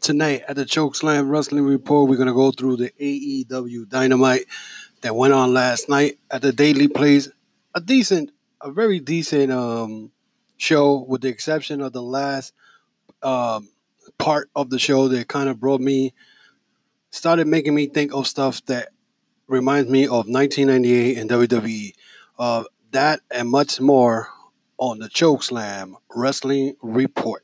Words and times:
Tonight 0.00 0.44
at 0.48 0.56
the 0.56 0.64
Chokeslam 0.64 1.30
Wrestling 1.30 1.64
Report, 1.64 2.08
we're 2.08 2.16
going 2.16 2.28
to 2.28 2.34
go 2.34 2.50
through 2.50 2.76
the 2.76 2.90
AEW 3.00 3.88
Dynamite 3.88 4.44
that 5.00 5.16
went 5.16 5.32
on 5.32 5.54
last 5.54 5.88
night 5.88 6.18
at 6.30 6.42
the 6.42 6.52
Daily 6.52 6.88
Place. 6.88 7.28
A 7.74 7.80
decent, 7.80 8.30
a 8.60 8.70
very 8.70 9.00
decent 9.00 9.50
um, 9.50 10.10
show, 10.56 11.04
with 11.08 11.22
the 11.22 11.28
exception 11.28 11.80
of 11.80 11.92
the 11.92 12.02
last 12.02 12.52
um, 13.22 13.70
part 14.18 14.50
of 14.54 14.70
the 14.70 14.78
show 14.78 15.08
that 15.08 15.28
kind 15.28 15.48
of 15.48 15.60
brought 15.60 15.80
me, 15.80 16.12
started 17.10 17.46
making 17.46 17.74
me 17.74 17.86
think 17.86 18.12
of 18.12 18.26
stuff 18.26 18.64
that 18.66 18.88
reminds 19.46 19.90
me 19.90 20.04
of 20.04 20.28
1998 20.28 21.18
in 21.18 21.28
WWE. 21.28 21.94
Uh, 22.38 22.64
that 22.90 23.20
and 23.30 23.48
much 23.48 23.80
more 23.80 24.28
on 24.78 24.98
the 24.98 25.08
Chokeslam 25.08 25.94
Wrestling 26.14 26.76
Report. 26.82 27.43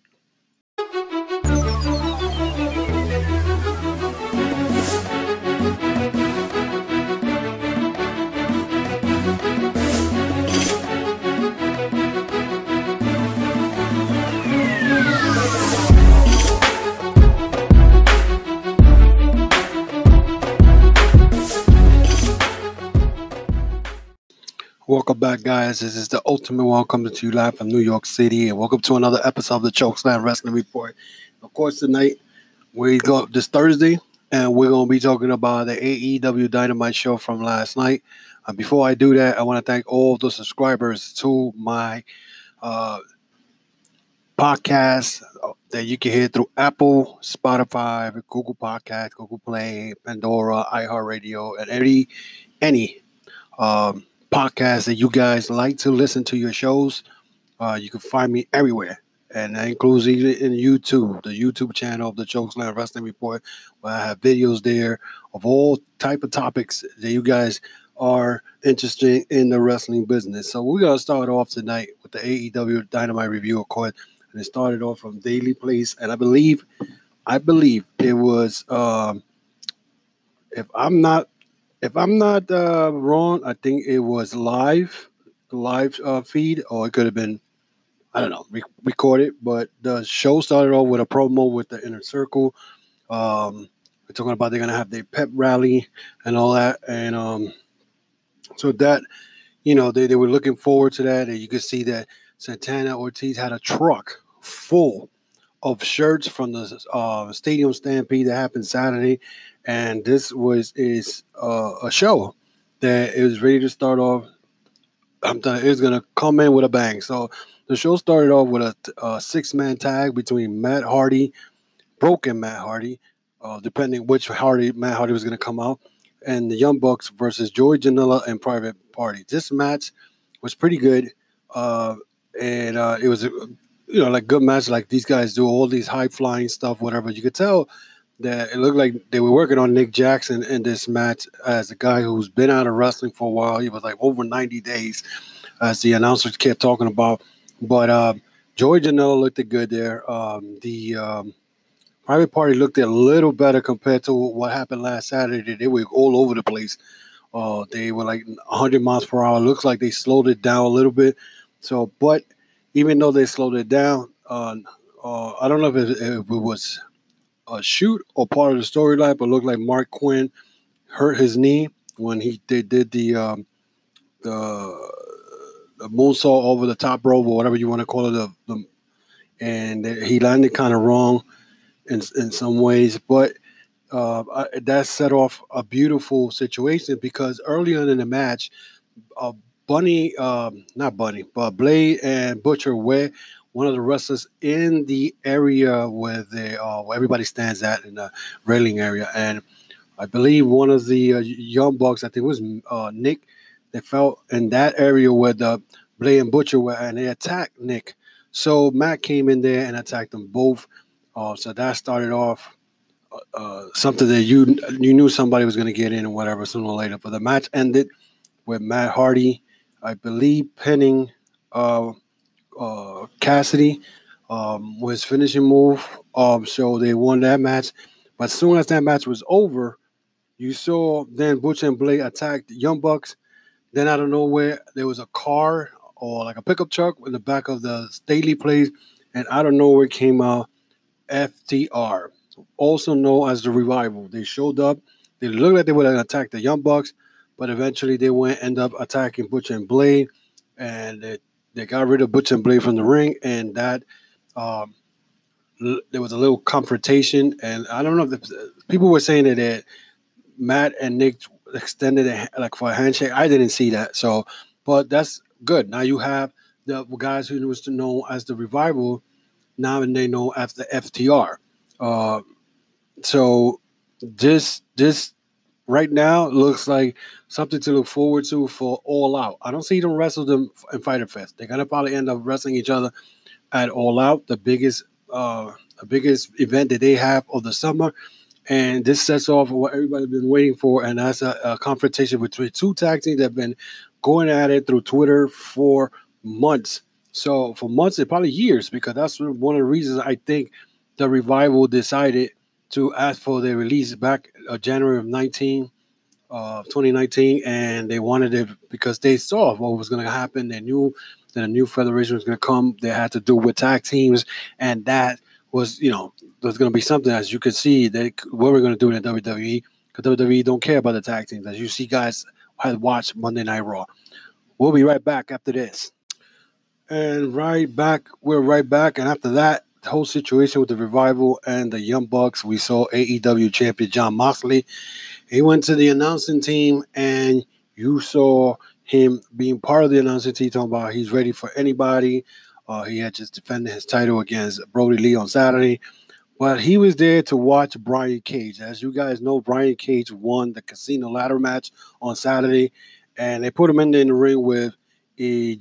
Welcome 24.90 25.20
back, 25.20 25.44
guys. 25.44 25.78
This 25.78 25.94
is 25.94 26.08
the 26.08 26.20
Ultimate 26.26 26.64
Welcome 26.64 27.08
to 27.08 27.26
you 27.26 27.30
live 27.30 27.56
from 27.56 27.68
New 27.68 27.78
York 27.78 28.04
City, 28.04 28.48
and 28.48 28.58
welcome 28.58 28.80
to 28.80 28.96
another 28.96 29.20
episode 29.22 29.54
of 29.54 29.62
the 29.62 29.70
Chokeslam 29.70 30.24
Wrestling 30.24 30.52
Report. 30.52 30.96
Of 31.44 31.54
course, 31.54 31.78
tonight 31.78 32.16
we 32.74 32.98
go 32.98 33.24
this 33.26 33.46
Thursday, 33.46 34.00
and 34.32 34.52
we're 34.52 34.70
gonna 34.70 34.88
be 34.88 34.98
talking 34.98 35.30
about 35.30 35.68
the 35.68 35.76
AEW 35.76 36.50
Dynamite 36.50 36.96
show 36.96 37.18
from 37.18 37.40
last 37.40 37.76
night. 37.76 38.02
Uh, 38.46 38.52
before 38.52 38.84
I 38.84 38.94
do 38.94 39.14
that, 39.14 39.38
I 39.38 39.42
want 39.42 39.64
to 39.64 39.72
thank 39.72 39.86
all 39.86 40.16
the 40.16 40.28
subscribers 40.28 41.12
to 41.18 41.52
my 41.56 42.02
uh, 42.60 42.98
podcast 44.36 45.22
that 45.70 45.84
you 45.84 45.98
can 45.98 46.10
hear 46.10 46.26
through 46.26 46.50
Apple, 46.56 47.20
Spotify, 47.22 48.12
Google 48.28 48.56
Podcast, 48.56 49.10
Google 49.10 49.38
Play, 49.38 49.94
Pandora, 50.04 50.66
iHeartRadio, 50.72 51.60
and 51.60 51.70
any 51.70 52.08
any. 52.60 53.04
Um, 53.56 54.04
podcasts 54.30 54.84
that 54.86 54.94
you 54.94 55.10
guys 55.10 55.50
like 55.50 55.76
to 55.78 55.90
listen 55.90 56.24
to 56.24 56.36
your 56.36 56.52
shows, 56.52 57.04
uh, 57.58 57.78
you 57.80 57.90
can 57.90 58.00
find 58.00 58.32
me 58.32 58.46
everywhere. 58.52 59.02
And 59.32 59.54
that 59.54 59.68
includes 59.68 60.08
even 60.08 60.42
in 60.42 60.52
YouTube, 60.52 61.22
the 61.22 61.38
YouTube 61.38 61.72
channel 61.72 62.08
of 62.08 62.16
the 62.16 62.24
Chokeslam 62.24 62.74
Wrestling 62.74 63.04
Report, 63.04 63.44
where 63.80 63.92
I 63.92 64.06
have 64.06 64.20
videos 64.20 64.62
there 64.62 64.98
of 65.34 65.46
all 65.46 65.78
type 65.98 66.24
of 66.24 66.30
topics 66.30 66.84
that 66.98 67.10
you 67.10 67.22
guys 67.22 67.60
are 67.96 68.42
interested 68.64 69.24
in 69.30 69.50
the 69.50 69.60
wrestling 69.60 70.04
business. 70.04 70.50
So 70.50 70.62
we're 70.62 70.80
gonna 70.80 70.98
start 70.98 71.28
off 71.28 71.50
tonight 71.50 71.90
with 72.02 72.12
the 72.12 72.18
AEW 72.18 72.88
Dynamite 72.90 73.30
review, 73.30 73.60
of 73.60 73.68
course, 73.68 73.92
and 74.32 74.40
it 74.40 74.44
started 74.44 74.82
off 74.82 74.98
from 74.98 75.20
Daily 75.20 75.54
Place, 75.54 75.94
and 76.00 76.10
I 76.10 76.16
believe, 76.16 76.64
I 77.26 77.38
believe 77.38 77.84
it 77.98 78.14
was, 78.14 78.64
um, 78.68 79.22
if 80.52 80.66
I'm 80.74 81.00
not 81.00 81.28
if 81.82 81.96
I'm 81.96 82.18
not 82.18 82.50
uh, 82.50 82.92
wrong, 82.92 83.42
I 83.44 83.54
think 83.54 83.86
it 83.86 84.00
was 84.00 84.34
live, 84.34 85.08
live 85.50 85.98
uh, 86.04 86.22
feed, 86.22 86.62
or 86.70 86.86
it 86.86 86.92
could 86.92 87.06
have 87.06 87.14
been, 87.14 87.40
I 88.12 88.20
don't 88.20 88.30
know, 88.30 88.46
re- 88.50 88.62
recorded. 88.84 89.34
But 89.42 89.70
the 89.80 90.04
show 90.04 90.40
started 90.40 90.72
off 90.74 90.88
with 90.88 91.00
a 91.00 91.06
promo 91.06 91.50
with 91.50 91.68
the 91.68 91.84
inner 91.84 92.02
circle. 92.02 92.54
Um, 93.08 93.68
we're 94.08 94.14
talking 94.14 94.32
about 94.32 94.50
they're 94.50 94.60
gonna 94.60 94.76
have 94.76 94.90
their 94.90 95.04
pep 95.04 95.30
rally 95.32 95.88
and 96.24 96.36
all 96.36 96.52
that, 96.52 96.80
and 96.86 97.14
um, 97.14 97.52
so 98.56 98.72
that 98.72 99.02
you 99.62 99.74
know 99.74 99.90
they, 99.92 100.06
they 100.06 100.16
were 100.16 100.28
looking 100.28 100.56
forward 100.56 100.92
to 100.94 101.02
that, 101.04 101.28
and 101.28 101.38
you 101.38 101.48
could 101.48 101.62
see 101.62 101.82
that 101.84 102.08
Santana 102.38 102.98
Ortiz 102.98 103.36
had 103.36 103.52
a 103.52 103.58
truck 103.58 104.20
full 104.40 105.10
of 105.62 105.82
shirts 105.84 106.26
from 106.26 106.52
the 106.52 106.80
uh, 106.92 107.32
Stadium 107.32 107.72
Stampede 107.72 108.26
that 108.26 108.34
happened 108.34 108.66
Saturday, 108.66 109.20
and 109.64 110.04
this 110.04 110.32
was 110.32 110.72
is 110.76 111.24
uh, 111.40 111.74
a 111.82 111.90
show 111.90 112.34
that 112.80 113.14
is 113.14 113.42
ready 113.42 113.60
to 113.60 113.68
start 113.68 113.98
off. 113.98 114.26
I'm 115.22 115.40
telling 115.40 115.66
it's 115.66 115.80
gonna 115.80 116.02
come 116.14 116.40
in 116.40 116.52
with 116.52 116.64
a 116.64 116.68
bang. 116.68 117.00
So 117.00 117.30
the 117.66 117.76
show 117.76 117.96
started 117.96 118.30
off 118.32 118.48
with 118.48 118.62
a, 118.62 118.74
a 119.02 119.20
six 119.20 119.52
man 119.54 119.76
tag 119.76 120.14
between 120.14 120.60
Matt 120.60 120.84
Hardy, 120.84 121.32
broken 121.98 122.40
Matt 122.40 122.58
Hardy, 122.58 123.00
uh, 123.42 123.60
depending 123.60 124.06
which 124.06 124.28
Hardy 124.28 124.72
Matt 124.72 124.96
Hardy 124.96 125.12
was 125.12 125.24
gonna 125.24 125.38
come 125.38 125.60
out, 125.60 125.80
and 126.26 126.50
the 126.50 126.56
Young 126.56 126.78
Bucks 126.78 127.10
versus 127.10 127.50
Joey 127.50 127.78
Janela 127.78 128.26
and 128.26 128.40
Private 128.40 128.76
Party. 128.92 129.24
This 129.28 129.52
match 129.52 129.92
was 130.40 130.54
pretty 130.54 130.78
good, 130.78 131.12
uh, 131.54 131.96
and 132.40 132.78
uh, 132.78 132.96
it 133.00 133.08
was 133.08 133.24
you 133.24 133.58
know 133.88 134.08
like 134.08 134.26
good 134.26 134.42
match. 134.42 134.70
Like 134.70 134.88
these 134.88 135.04
guys 135.04 135.34
do 135.34 135.46
all 135.46 135.66
these 135.66 135.86
high 135.86 136.08
flying 136.08 136.48
stuff, 136.48 136.80
whatever. 136.80 137.10
You 137.10 137.20
could 137.20 137.34
tell 137.34 137.68
that 138.20 138.52
it 138.52 138.58
looked 138.58 138.76
like 138.76 138.94
they 139.10 139.20
were 139.20 139.30
working 139.30 139.58
on 139.58 139.72
Nick 139.72 139.90
Jackson 139.90 140.42
in 140.44 140.62
this 140.62 140.86
match 140.86 141.26
as 141.46 141.70
a 141.70 141.74
guy 141.76 142.02
who's 142.02 142.28
been 142.28 142.50
out 142.50 142.66
of 142.66 142.74
wrestling 142.74 143.12
for 143.12 143.28
a 143.28 143.32
while. 143.32 143.58
He 143.58 143.68
was 143.68 143.82
like 143.82 143.96
over 143.98 144.22
90 144.22 144.60
days, 144.60 145.02
as 145.60 145.80
the 145.80 145.94
announcers 145.94 146.36
kept 146.36 146.60
talking 146.60 146.86
about. 146.86 147.22
But 147.62 147.90
uh, 147.90 148.14
Joey 148.56 148.80
Janela 148.80 149.18
looked 149.18 149.48
good 149.48 149.70
there. 149.70 150.08
Um, 150.10 150.58
the 150.60 150.96
um, 150.96 151.34
private 152.04 152.30
party 152.30 152.54
looked 152.54 152.76
a 152.78 152.86
little 152.86 153.32
better 153.32 153.62
compared 153.62 154.04
to 154.04 154.12
what 154.12 154.52
happened 154.52 154.82
last 154.82 155.08
Saturday. 155.08 155.54
They 155.54 155.66
were 155.66 155.84
all 155.90 156.16
over 156.18 156.34
the 156.34 156.42
place. 156.42 156.76
Uh, 157.32 157.64
they 157.70 157.90
were 157.92 158.04
like 158.04 158.26
100 158.26 158.82
miles 158.82 159.06
per 159.06 159.24
hour. 159.24 159.40
Looks 159.40 159.64
like 159.64 159.80
they 159.80 159.90
slowed 159.90 160.28
it 160.28 160.42
down 160.42 160.66
a 160.66 160.68
little 160.68 160.92
bit. 160.92 161.16
So, 161.60 161.90
but 161.98 162.24
even 162.74 162.98
though 162.98 163.12
they 163.12 163.26
slowed 163.26 163.54
it 163.54 163.68
down, 163.68 164.12
uh, 164.26 164.56
uh, 165.02 165.32
I 165.40 165.48
don't 165.48 165.60
know 165.60 165.68
if 165.68 165.76
it, 165.76 165.90
if 165.90 166.02
it 166.02 166.26
was 166.28 166.80
a 167.50 167.62
shoot 167.62 168.04
or 168.14 168.26
part 168.26 168.52
of 168.52 168.58
the 168.58 168.64
storyline, 168.64 169.16
but 169.18 169.28
looked 169.28 169.46
like 169.46 169.58
Marq 169.58 169.90
Quen 169.90 170.30
hurt 170.86 171.16
his 171.18 171.36
knee 171.36 171.68
when 171.96 172.20
he 172.20 172.40
they 172.46 172.62
did 172.62 172.90
the 172.90 173.16
um, 173.16 173.46
the 174.22 174.90
the 175.78 175.88
moonsault 175.88 176.44
over 176.44 176.66
the 176.66 176.74
top 176.74 177.00
rope 177.04 177.26
or 177.26 177.36
whatever 177.36 177.56
you 177.56 177.68
want 177.68 177.80
to 177.80 177.86
call 177.86 178.06
it, 178.06 178.12
the, 178.12 178.32
the 178.46 178.64
and 179.40 179.86
he 179.86 180.20
landed 180.20 180.52
kind 180.54 180.74
of 180.74 180.82
wrong 180.82 181.22
in 181.88 182.02
in 182.16 182.30
some 182.30 182.60
ways, 182.60 182.98
but. 182.98 183.32
Uh, 183.92 184.44
that 184.62 184.86
set 184.86 185.10
off 185.10 185.42
a 185.50 185.64
beautiful 185.64 186.30
situation 186.30 186.96
because 187.02 187.40
earlier 187.44 187.82
in 187.88 187.98
the 187.98 188.06
match, 188.06 188.48
uh, 189.16 189.32
Bunny, 189.70 190.16
um, 190.16 190.64
not 190.74 190.96
Bunny, 190.96 191.24
but 191.32 191.52
Blade 191.52 192.00
and 192.02 192.42
Butcher 192.42 192.74
were 192.74 193.10
one 193.52 193.66
of 193.66 193.72
the 193.72 193.80
wrestlers 193.80 194.26
in 194.40 194.86
the 194.86 195.14
area 195.24 195.88
where 195.88 196.22
they 196.22 196.56
uh, 196.56 196.82
where 196.82 196.96
everybody 196.96 197.24
stands 197.24 197.62
at 197.62 197.84
in 197.84 197.94
the 197.94 198.10
railing 198.44 198.78
area, 198.78 199.08
and 199.14 199.42
I 199.98 200.06
believe 200.06 200.46
one 200.46 200.70
of 200.70 200.86
the 200.86 201.14
uh, 201.14 201.18
young 201.18 201.76
bucks, 201.76 202.04
I 202.04 202.08
think 202.08 202.24
it 202.24 202.26
was 202.26 202.42
uh, 202.70 202.90
Nick, 202.94 203.26
they 203.72 203.80
fell 203.80 204.22
in 204.30 204.50
that 204.50 204.74
area 204.78 205.12
where 205.12 205.32
the 205.32 205.62
Blade 205.98 206.20
and 206.20 206.32
Butcher 206.32 206.58
were, 206.58 206.74
and 206.74 206.96
they 206.96 207.06
attacked 207.06 207.60
Nick. 207.60 207.94
So 208.30 208.70
Matt 208.70 209.02
came 209.02 209.28
in 209.28 209.42
there 209.42 209.66
and 209.66 209.76
attacked 209.76 210.12
them 210.12 210.26
both. 210.28 210.66
Uh, 211.14 211.34
so 211.36 211.52
that 211.52 211.76
started 211.76 212.12
off 212.12 212.56
uh, 213.34 213.66
something 213.74 214.08
that 214.08 214.22
you 214.22 214.56
you 214.78 214.94
knew 214.94 215.08
somebody 215.08 215.44
was 215.44 215.56
going 215.56 215.66
to 215.66 215.72
get 215.72 215.92
in 215.92 216.06
or 216.06 216.14
whatever 216.14 216.46
sooner 216.46 216.66
or 216.66 216.76
later. 216.76 216.96
But 216.96 217.10
the 217.10 217.20
match 217.20 217.48
ended 217.52 217.88
with 218.46 218.62
Matt 218.62 218.90
Hardy, 218.90 219.42
I 219.82 219.94
believe, 219.94 220.46
pinning 220.56 221.10
uh, 222.58 223.06
Cassidy 223.20 223.80
um, 224.28 224.80
was 224.80 225.04
finishing 225.04 225.42
move. 225.42 225.86
Um, 226.14 226.46
so 226.46 226.78
they 226.78 226.94
won 226.94 227.20
that 227.20 227.40
match. 227.40 227.72
But 228.16 228.24
as 228.24 228.32
soon 228.32 228.56
as 228.58 228.66
that 228.66 228.82
match 228.82 229.06
was 229.06 229.22
over, 229.28 229.78
you 230.38 230.52
saw 230.52 231.04
then 231.10 231.38
Butch 231.38 231.62
and 231.62 231.78
Blade 231.78 232.00
attacked 232.00 232.50
Young 232.50 232.80
Bucks. 232.80 233.16
Then 233.72 233.88
out 233.88 234.00
of 234.00 234.08
nowhere, 234.08 234.60
there 234.74 234.86
was 234.86 234.98
a 234.98 235.06
car 235.06 235.70
or 235.96 236.24
like 236.24 236.36
a 236.36 236.42
pickup 236.42 236.70
truck 236.70 236.96
in 237.06 237.12
the 237.12 237.20
back 237.20 237.48
of 237.48 237.62
the 237.62 237.86
Staley 237.90 238.34
place, 238.34 238.70
and 239.14 239.26
out 239.30 239.46
of 239.46 239.52
nowhere 239.52 239.86
came 239.86 240.20
out 240.22 240.48
FTR, 241.08 242.08
also 242.56 242.94
known 242.94 243.28
as 243.28 243.42
the 243.42 243.50
Revival. 243.50 244.08
They 244.08 244.24
showed 244.24 244.58
up. 244.58 244.78
They 245.18 245.28
looked 245.28 245.56
like 245.56 245.66
they 245.66 245.72
would 245.72 245.86
have 245.86 245.96
attacked 245.96 246.32
the 246.32 246.40
Young 246.40 246.62
Bucks, 246.62 246.94
but 247.38 247.50
eventually 247.50 247.96
they 247.98 248.10
went 248.10 248.42
end 248.42 248.58
up 248.58 248.72
attacking 248.80 249.26
Butch 249.26 249.50
and 249.50 249.68
Blade, 249.68 250.08
and 250.56 251.18
they 251.54 251.66
got 251.66 251.88
rid 251.88 252.00
of 252.00 252.12
Butch 252.12 252.32
and 252.32 252.42
Blade 252.42 252.62
from 252.62 252.76
the 252.76 252.84
ring, 252.84 253.16
and 253.22 253.54
that 253.54 253.82
um, 254.36 254.74
l- 255.64 255.80
there 255.90 256.00
was 256.00 256.12
a 256.12 256.16
little 256.16 256.38
confrontation. 256.38 257.34
And 257.42 257.66
I 257.68 257.82
don't 257.82 257.96
know 257.96 258.04
if 258.04 258.10
the, 258.10 258.52
people 258.68 258.90
were 258.90 259.00
saying 259.00 259.24
that, 259.24 259.36
that 259.36 259.64
Matt 260.38 260.74
and 260.80 260.98
Nick 260.98 261.16
extended 261.54 262.28
like 262.38 262.54
for 262.54 262.70
a 262.70 262.74
handshake. 262.74 263.12
I 263.12 263.28
didn't 263.28 263.50
see 263.50 263.70
that. 263.70 263.96
So, 263.96 264.26
but 264.64 264.88
that's 264.88 265.20
good. 265.44 265.68
Now 265.68 265.80
you 265.80 265.98
have 265.98 266.32
the 266.66 266.84
guys 266.84 267.28
who 267.28 267.36
used 267.36 267.64
to 267.64 267.70
know 267.70 268.06
as 268.08 268.24
the 268.24 268.34
revival. 268.34 269.02
Now 269.58 269.82
and 269.82 269.94
they 269.94 270.06
know 270.06 270.30
as 270.30 270.54
the 270.54 270.66
FTR. 270.72 271.36
Uh, 271.78 272.20
so 273.02 273.60
this 274.00 274.62
this 274.76 275.12
right 275.70 275.92
now 275.92 276.26
looks 276.28 276.66
like 276.66 276.96
something 277.28 277.60
to 277.60 277.72
look 277.72 277.86
forward 277.86 278.24
to 278.24 278.48
for 278.48 278.80
All 278.84 279.16
Out. 279.16 279.38
I 279.42 279.50
don't 279.50 279.62
see 279.62 279.80
them 279.80 279.92
wrestle 279.92 280.24
them 280.24 280.50
in 280.72 280.80
Fighter 280.80 281.06
Fest. 281.06 281.38
They're 281.38 281.46
gonna 281.46 281.64
probably 281.64 281.94
end 281.94 282.10
up 282.10 282.18
wrestling 282.22 282.56
each 282.56 282.70
other 282.70 282.90
at 283.52 283.70
All 283.70 283.98
Out, 284.00 284.26
the 284.26 284.36
biggest 284.36 284.84
uh 285.12 285.52
the 285.78 285.86
biggest 285.86 286.38
event 286.40 286.70
that 286.70 286.80
they 286.80 286.94
have 286.94 287.24
of 287.32 287.44
the 287.44 287.52
summer. 287.52 287.94
And 288.48 288.84
this 288.84 289.00
sets 289.00 289.28
off 289.28 289.50
what 289.50 289.72
everybody's 289.72 290.08
been 290.08 290.28
waiting 290.28 290.56
for, 290.56 290.82
and 290.84 290.98
that's 290.98 291.22
a, 291.22 291.38
a 291.44 291.58
confrontation 291.58 292.20
between 292.20 292.50
two 292.50 292.74
tag 292.74 293.02
teams 293.02 293.18
that 293.18 293.24
have 293.24 293.34
been 293.34 293.54
going 294.02 294.28
at 294.28 294.50
it 294.50 294.66
through 294.66 294.80
Twitter 294.80 295.28
for 295.28 295.92
months. 296.24 296.82
So 297.12 297.54
for 297.54 297.68
months 297.68 297.98
and 297.98 298.08
probably 298.08 298.30
years, 298.30 298.70
because 298.70 298.94
that's 298.94 299.20
one 299.20 299.54
of 299.54 299.60
the 299.60 299.64
reasons 299.64 300.00
I 300.00 300.16
think 300.16 300.50
the 300.96 301.08
revival 301.08 301.68
decided 301.68 302.32
to 302.70 302.94
ask 302.94 303.20
for 303.20 303.40
their 303.40 303.56
release 303.56 303.94
back 303.94 304.32
uh, 304.48 304.58
January 304.58 304.98
of 304.98 305.06
19, 305.06 305.70
uh, 306.30 306.62
2019, 306.64 307.42
and 307.44 307.90
they 307.90 307.98
wanted 307.98 308.34
it 308.34 308.48
because 308.68 308.98
they 308.98 309.16
saw 309.16 309.54
what 309.54 309.76
was 309.76 309.88
going 309.88 310.04
to 310.04 310.10
happen. 310.10 310.48
They 310.48 310.60
knew 310.60 310.94
that 311.34 311.44
a 311.44 311.48
new 311.48 311.66
federation 311.66 312.14
was 312.14 312.24
going 312.24 312.38
to 312.38 312.46
come. 312.46 312.76
They 312.80 312.90
had 312.90 313.12
to 313.12 313.20
do 313.20 313.36
with 313.36 313.56
tag 313.56 313.82
teams, 313.84 314.24
and 314.58 314.84
that 314.86 315.20
was, 315.52 315.80
you 315.80 315.90
know, 315.90 316.12
there's 316.40 316.58
going 316.58 316.70
to 316.70 316.74
be 316.74 316.80
something 316.80 317.12
as 317.12 317.32
you 317.32 317.38
could 317.38 317.54
see 317.54 317.88
that 317.88 318.20
what 318.30 318.52
we're 318.52 318.60
going 318.60 318.72
to 318.72 318.78
do 318.78 318.90
in 318.90 319.02
the 319.02 319.08
WWE 319.08 319.62
because 319.92 320.16
WWE 320.16 320.44
don't 320.44 320.62
care 320.62 320.78
about 320.78 320.92
the 320.92 321.02
tag 321.02 321.26
teams. 321.26 321.46
As 321.46 321.58
you 321.58 321.68
see, 321.68 321.86
guys 321.86 322.24
had 322.58 322.80
watched 322.80 323.16
Monday 323.16 323.42
Night 323.42 323.60
Raw. 323.60 323.86
We'll 324.58 324.72
be 324.72 324.84
right 324.84 325.02
back 325.02 325.30
after 325.30 325.52
this. 325.52 325.92
And 326.88 327.34
right 327.34 327.74
back, 327.74 328.08
we're 328.20 328.40
right 328.40 328.68
back. 328.68 328.98
And 328.98 329.08
after 329.08 329.30
that, 329.30 329.64
the 329.82 329.90
whole 329.90 330.04
situation 330.04 330.60
with 330.60 330.68
the 330.68 330.76
revival 330.76 331.40
and 331.46 331.72
the 331.72 331.80
Young 331.80 332.06
Bucks, 332.06 332.44
we 332.44 332.58
saw 332.58 332.86
AEW 332.92 333.52
champion 333.52 333.90
Jon 333.90 334.14
Moxley. 334.14 334.66
He 335.28 335.42
went 335.42 335.64
to 335.64 335.74
the 335.74 335.88
announcing 335.88 336.40
team, 336.40 336.84
and 336.94 337.44
you 337.76 338.00
saw 338.00 338.56
him 338.82 339.22
being 339.36 339.60
part 339.60 339.84
of 339.84 339.90
the 339.90 339.98
announcing 339.98 340.34
team, 340.34 340.50
talking 340.50 340.70
about 340.70 340.92
he's 340.92 341.12
ready 341.12 341.32
for 341.32 341.50
anybody. 341.56 342.24
Uh, 342.68 342.82
he 342.84 342.98
had 342.98 343.14
just 343.14 343.34
defended 343.34 343.72
his 343.72 343.86
title 343.86 344.20
against 344.20 344.60
Brodie 344.72 344.98
Lee 344.98 345.14
on 345.14 345.28
Saturday. 345.28 345.80
But 346.38 346.60
he 346.60 346.78
was 346.78 346.96
there 346.96 347.22
to 347.24 347.36
watch 347.36 347.78
Brian 347.78 348.20
Cage. 348.22 348.60
As 348.60 348.80
you 348.80 348.92
guys 348.92 349.20
know, 349.20 349.40
Brian 349.40 349.76
Cage 349.76 350.10
won 350.10 350.52
the 350.52 350.62
casino 350.62 351.10
ladder 351.10 351.38
match 351.38 351.70
on 352.00 352.16
Saturday, 352.16 352.72
and 353.16 353.44
they 353.44 353.50
put 353.50 353.70
him 353.70 353.80
in 353.80 353.90
the 353.90 354.14
ring 354.14 354.42
with 354.42 354.74
a 355.18 355.58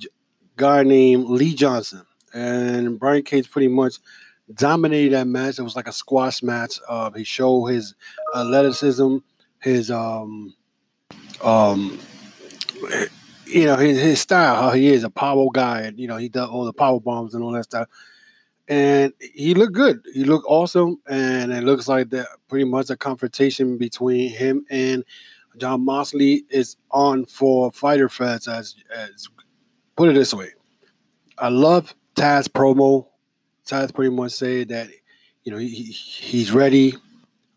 guy 0.55 0.83
named 0.83 1.25
Lee 1.25 1.53
Johnson 1.53 2.05
and 2.33 2.99
Brian 2.99 3.23
Cage 3.23 3.49
pretty 3.49 3.67
much 3.67 3.95
dominated 4.53 5.13
that 5.13 5.27
match. 5.27 5.59
It 5.59 5.63
was 5.63 5.75
like 5.75 5.87
a 5.87 5.93
squash 5.93 6.41
match. 6.41 6.79
Uh, 6.87 7.11
he 7.11 7.23
showed 7.23 7.65
his 7.65 7.95
athleticism, 8.35 9.17
his 9.59 9.91
um, 9.91 10.53
um, 11.43 11.99
you 13.45 13.65
know, 13.65 13.75
his, 13.75 13.99
his 13.99 14.19
style, 14.19 14.61
how 14.61 14.71
he 14.71 14.89
is 14.89 15.03
a 15.03 15.09
power 15.09 15.47
guy, 15.53 15.81
and 15.81 15.99
you 15.99 16.07
know, 16.07 16.17
he 16.17 16.29
does 16.29 16.49
all 16.49 16.65
the 16.65 16.73
power 16.73 16.99
bombs 16.99 17.33
and 17.33 17.43
all 17.43 17.51
that 17.51 17.63
stuff. 17.63 17.87
And 18.67 19.13
he 19.19 19.55
looked 19.55 19.73
good. 19.73 20.05
He 20.13 20.23
looked 20.23 20.45
awesome, 20.47 21.01
and 21.09 21.51
it 21.51 21.63
looks 21.63 21.87
like 21.87 22.11
that 22.11 22.27
pretty 22.47 22.65
much 22.65 22.91
a 22.91 22.97
confrontation 22.97 23.77
between 23.77 24.29
him 24.29 24.65
and 24.69 25.03
Jon 25.57 25.83
Moxley 25.83 26.45
is 26.49 26.77
on 26.91 27.25
for 27.25 27.71
Fighter 27.71 28.09
Fest. 28.09 28.47
As, 28.47 28.75
as 28.95 29.27
put 29.95 30.09
it 30.09 30.13
this 30.13 30.33
way, 30.33 30.49
I 31.39 31.49
love 31.49 31.95
Taz 32.19 32.49
promo, 32.49 33.07
Taz 33.65 33.95
pretty 33.95 34.13
much 34.13 34.33
said 34.33 34.67
that 34.69 34.89
you 35.45 35.53
know 35.53 35.57
he, 35.57 35.69
he's 35.69 36.51
ready, 36.51 36.93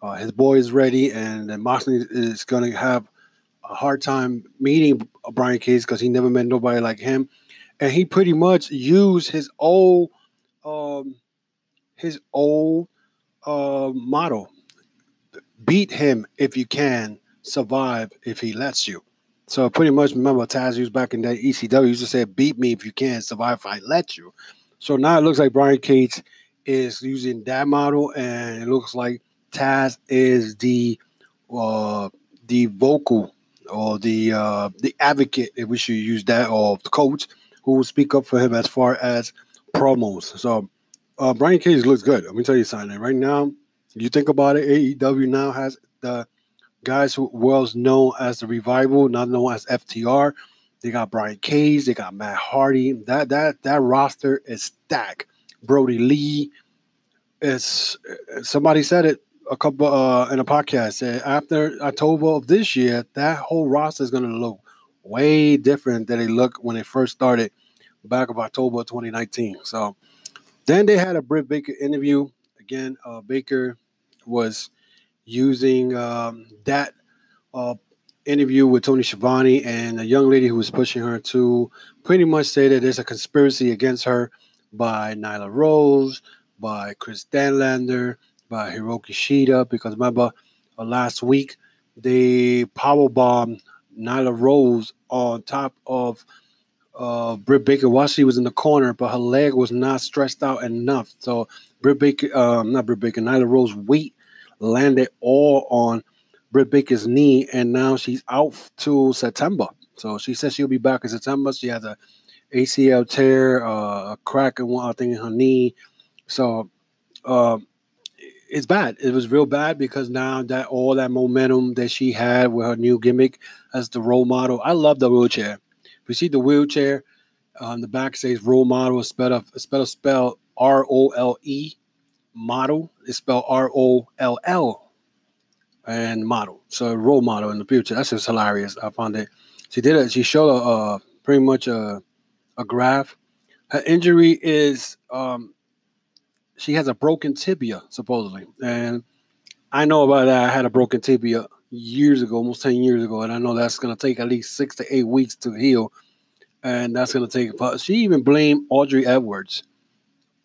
uh, 0.01 0.13
his 0.15 0.31
boy 0.31 0.57
is 0.57 0.71
ready, 0.71 1.11
and 1.11 1.51
then 1.51 1.61
Moxley 1.61 1.97
is 2.11 2.45
going 2.45 2.71
to 2.71 2.79
have 2.79 3.09
a 3.69 3.75
hard 3.75 4.01
time 4.01 4.45
meeting 4.61 5.09
Brian 5.33 5.59
Cage 5.59 5.83
because 5.83 6.01
he 6.01 6.09
never 6.09 6.31
met 6.31 6.47
nobody 6.47 6.79
like 6.79 7.01
him, 7.01 7.29
and 7.81 7.91
he 7.91 8.05
pretty 8.05 8.33
much 8.33 8.71
used 8.71 9.33
his 9.33 9.51
old, 9.59 10.11
um, 10.65 11.17
his 11.97 12.21
old 12.33 12.87
uh, 13.45 13.91
motto: 13.93 14.49
"Beat 15.65 15.91
him 15.91 16.25
if 16.39 16.57
you 16.57 16.67
can, 16.67 17.19
survive 17.43 18.13
if 18.23 18.39
he 18.39 18.53
lets 18.53 18.87
you." 18.87 19.03
So 19.47 19.69
pretty 19.69 19.91
much, 19.91 20.13
remember 20.13 20.47
Taz 20.47 20.79
was 20.79 20.91
back 20.91 21.15
in 21.15 21.23
that 21.23 21.39
ECW 21.39 21.89
used 21.89 22.01
to 22.01 22.07
say, 22.07 22.25
"Beat 22.25 22.59
me 22.59 22.73
if 22.73 22.85
you 22.85 22.93
can, 22.93 23.21
survive 23.23 23.59
if 23.59 23.67
I 23.67 23.79
let 23.81 24.17
you." 24.17 24.33
So 24.79 24.97
now 24.97 25.19
it 25.19 25.23
looks 25.23 25.39
like 25.39 25.53
Brian 25.53 25.79
Cage 25.79 26.23
is 26.65 27.03
using 27.03 27.45
that 27.45 27.69
model, 27.69 28.13
and 28.17 28.63
it 28.63 28.69
looks 28.69 28.95
like 28.95 29.21
Taz 29.51 29.99
is 30.09 30.57
the 30.57 30.99
uh, 31.55 32.09
the 32.47 32.67
vocal 32.67 33.35
or 33.69 33.99
the 33.99 34.33
uh, 34.33 34.71
the 34.79 34.95
advocate, 35.01 35.51
if 35.57 35.69
we 35.69 35.77
should 35.77 35.95
use 35.95 36.25
that, 36.25 36.49
or 36.49 36.79
the 36.83 36.91
coach 36.91 37.27
who 37.63 37.73
will 37.73 37.85
speak 37.85 38.15
up 38.15 38.27
for 38.27 38.41
him 38.41 38.55
as 38.55 38.67
far 38.67 38.97
as 38.97 39.33
promos. 39.75 40.37
So 40.39 40.69
uh, 41.19 41.35
Brian 41.35 41.59
Cage 41.59 41.85
looks 41.85 42.03
good. 42.03 42.25
Let 42.25 42.35
me 42.35 42.43
tell 42.43 42.57
you 42.57 42.65
something. 42.65 42.99
Right 42.99 43.15
now, 43.15 43.53
you 43.95 44.09
think 44.09 44.29
about 44.29 44.57
it, 44.57 44.99
AEW 44.99 45.29
now 45.29 45.53
has 45.53 45.77
the 46.01 46.27
guys 46.85 47.15
who 47.15 47.31
was 47.33 47.75
known 47.75 48.13
as 48.21 48.41
the 48.41 48.47
revival, 48.47 49.09
not 49.09 49.29
known 49.29 49.53
as 49.53 49.67
FTR. 49.67 50.33
They 50.81 50.91
got 50.91 51.11
Brian 51.11 51.37
Cage, 51.37 51.87
they 51.87 51.95
got 51.95 52.15
Matt 52.15 52.37
Hardy. 52.37 52.93
That 52.93 53.29
that 53.29 53.63
that 53.63 53.81
roster 53.81 54.43
is 54.47 54.65
stacked. 54.65 55.27
Brodie 55.63 55.99
Lee. 55.99 56.51
It's 57.41 57.97
somebody 58.43 58.83
said 58.83 59.05
it 59.05 59.23
a 59.51 59.57
couple 59.57 59.87
uh, 59.87 60.29
in 60.31 60.39
a 60.39 60.45
podcast. 60.45 60.95
Said 60.95 61.23
after 61.23 61.81
October 61.81 62.27
of 62.29 62.47
this 62.47 62.75
year, 62.75 63.05
that 63.15 63.39
whole 63.39 63.69
roster 63.69 64.03
is 64.03 64.11
going 64.11 64.29
to 64.29 64.37
look 64.37 64.59
way 65.05 65.57
different 65.57 66.07
than 66.07 66.19
they 66.19 66.29
looked 66.29 66.63
when 66.63 66.77
they 66.77 66.83
first 66.83 67.13
started 67.13 67.53
back 68.05 68.31
of 68.31 68.39
October 68.39 68.83
2019. 68.83 69.57
So 69.65 69.97
then 70.67 70.87
they 70.87 70.97
had 70.97 71.17
a 71.17 71.23
Britt 71.23 71.49
Baker 71.49 71.73
interview. 71.81 72.29
Again, 72.61 72.97
uh, 73.05 73.21
Baker 73.21 73.77
was 74.27 74.71
using 75.25 75.97
um, 75.97 76.47
that 76.65 76.95
uh, 77.55 77.75
interview 78.25 78.67
with 78.67 78.85
Tony 78.85 79.03
Schiavone 79.03 79.65
and 79.65 80.01
a 80.01 80.07
young 80.07 80.29
lady 80.29 80.49
who 80.49 80.57
was 80.57 80.71
pushing 80.71 81.03
her 81.03 81.19
to 81.19 81.71
pretty 82.05 82.25
much 82.25 82.47
say 82.47 82.69
that 82.69 82.83
there's 82.83 82.99
a 82.99 83.05
conspiracy 83.05 83.71
against 83.71 84.05
her 84.05 84.31
by 84.73 85.15
Nyla 85.15 85.53
Rose, 85.53 86.23
by 86.59 86.95
Kris 86.95 87.25
Statlander, 87.25 88.17
by 88.49 88.71
Hikaru 88.71 89.01
Shida. 89.07 89.69
Because 89.69 89.95
remember, 89.95 90.31
uh, 90.79 90.85
last 90.85 91.23
week 91.23 91.57
they 91.97 92.65
powerbombed 92.65 93.61
Nyla 93.99 94.39
Rose 94.39 94.93
on 95.09 95.43
top 95.43 95.75
of 95.87 96.25
uh, 96.95 97.37
Britt 97.37 97.65
Baker 97.65 97.89
while 97.89 98.07
she 98.07 98.25
was 98.25 98.39
in 98.39 98.45
the 98.45 98.51
corner, 98.51 98.93
but 98.93 99.11
her 99.11 99.19
leg 99.19 99.55
was 99.55 99.73
not 99.73 100.01
stretched 100.01 100.43
out 100.43 100.63
enough. 100.63 101.15
So 101.19 101.49
Britt 101.81 101.99
Baker, 101.99 102.37
um, 102.37 102.73
not 102.73 102.87
Britt 102.87 103.01
Baker, 103.01 103.21
Nyla 103.21 103.49
Rose 103.49 103.75
weight 103.75 104.15
landed 104.63 105.09
all 105.21 105.67
on 105.71 106.03
Britt 106.51 106.71
Baker's 106.71 107.07
knee, 107.07 107.49
and 107.53 107.73
now 107.73 107.97
she's 107.97 108.23
out 108.29 108.55
to 108.79 109.13
September. 109.13 109.67
So 109.97 110.19
she 110.19 110.35
says 110.35 110.55
she'll 110.55 110.69
be 110.69 110.79
back 110.79 111.05
in 111.05 111.11
September. 111.11 111.53
She 111.53 111.69
has 111.69 111.85
a 111.85 111.97
ACL 112.55 113.09
tear, 113.09 113.65
uh, 113.65 114.13
a 114.13 114.19
crack 114.25 114.59
in 114.59 114.69
one, 114.69 114.89
I 114.89 114.93
think, 114.93 115.15
in 115.15 115.23
her 115.23 115.31
knee. 115.31 115.75
So 116.27 116.71
uh, 117.25 117.59
it's 118.49 118.67
bad. 118.67 118.97
It 119.03 119.13
was 119.13 119.31
real 119.31 119.47
bad 119.47 119.79
because 119.79 120.11
now 120.11 120.43
that 120.43 120.67
all 120.67 120.95
that 120.95 121.11
momentum 121.11 121.75
that 121.75 121.91
she 121.91 122.13
had 122.13 122.53
with 122.53 122.67
her 122.67 122.77
new 122.77 122.99
gimmick 122.99 123.39
as 123.73 123.89
the 123.89 124.01
role 124.01 124.27
model, 124.27 124.61
I 124.63 124.73
love 124.73 124.99
the 124.99 125.11
wheelchair. 125.11 125.59
If 125.85 126.09
you 126.09 126.15
see 126.15 126.29
the 126.29 126.39
wheelchair 126.39 127.05
on 127.61 127.81
the 127.81 127.89
back 127.89 128.17
says 128.17 128.43
role 128.43 128.65
model, 128.65 129.03
spelled 129.03 129.45
spelled 129.59 129.89
spell 129.89 130.39
R 130.57 130.85
O 130.89 131.09
L 131.09 131.39
E 131.43 131.75
model. 132.35 132.93
It's 133.07 133.19
spelled 133.19 133.45
R 133.49 133.71
O 133.75 134.09
L 134.19 134.39
L 134.45 134.93
and 135.87 136.27
model. 136.27 136.61
So 136.69 136.95
role 136.95 137.23
model 137.23 137.51
in 137.51 137.59
the 137.59 137.65
future. 137.65 137.95
That's 137.95 138.11
just 138.11 138.27
hilarious. 138.27 138.77
I 138.79 138.91
found 138.91 139.17
it. 139.17 139.29
She 139.69 139.81
did 139.81 139.97
it. 139.97 140.13
She 140.13 140.23
showed 140.23 140.51
a 140.51 141.01
pretty 141.23 141.43
much 141.43 141.67
a 141.67 142.03
a 142.59 142.65
graph. 142.65 143.17
Her 143.69 143.83
injury 143.87 144.39
is 144.43 144.97
um, 145.11 145.55
she 146.57 146.75
has 146.75 146.89
a 146.89 146.95
broken 146.95 147.35
tibia 147.35 147.83
supposedly, 147.89 148.47
and 148.63 149.03
I 149.73 149.85
know 149.87 150.05
about 150.05 150.27
that. 150.27 150.45
I 150.45 150.53
had 150.53 150.67
a 150.67 150.71
broken 150.71 151.01
tibia 151.01 151.47
years 151.71 152.23
ago, 152.23 152.37
almost 152.37 152.63
ten 152.63 152.77
years 152.77 153.03
ago, 153.03 153.23
and 153.23 153.33
I 153.33 153.39
know 153.39 153.55
that's 153.55 153.79
going 153.79 153.95
to 153.95 154.01
take 154.01 154.21
at 154.21 154.29
least 154.29 154.57
six 154.57 154.77
to 154.77 154.95
eight 154.95 155.07
weeks 155.07 155.35
to 155.37 155.53
heal, 155.53 155.93
and 156.63 156.95
that's 156.95 157.15
going 157.15 157.27
to 157.27 157.33
take. 157.33 157.57
But 157.57 157.81
she 157.81 157.95
even 157.95 158.23
blamed 158.23 158.67
Aubrey 158.69 159.07
Edwards 159.07 159.63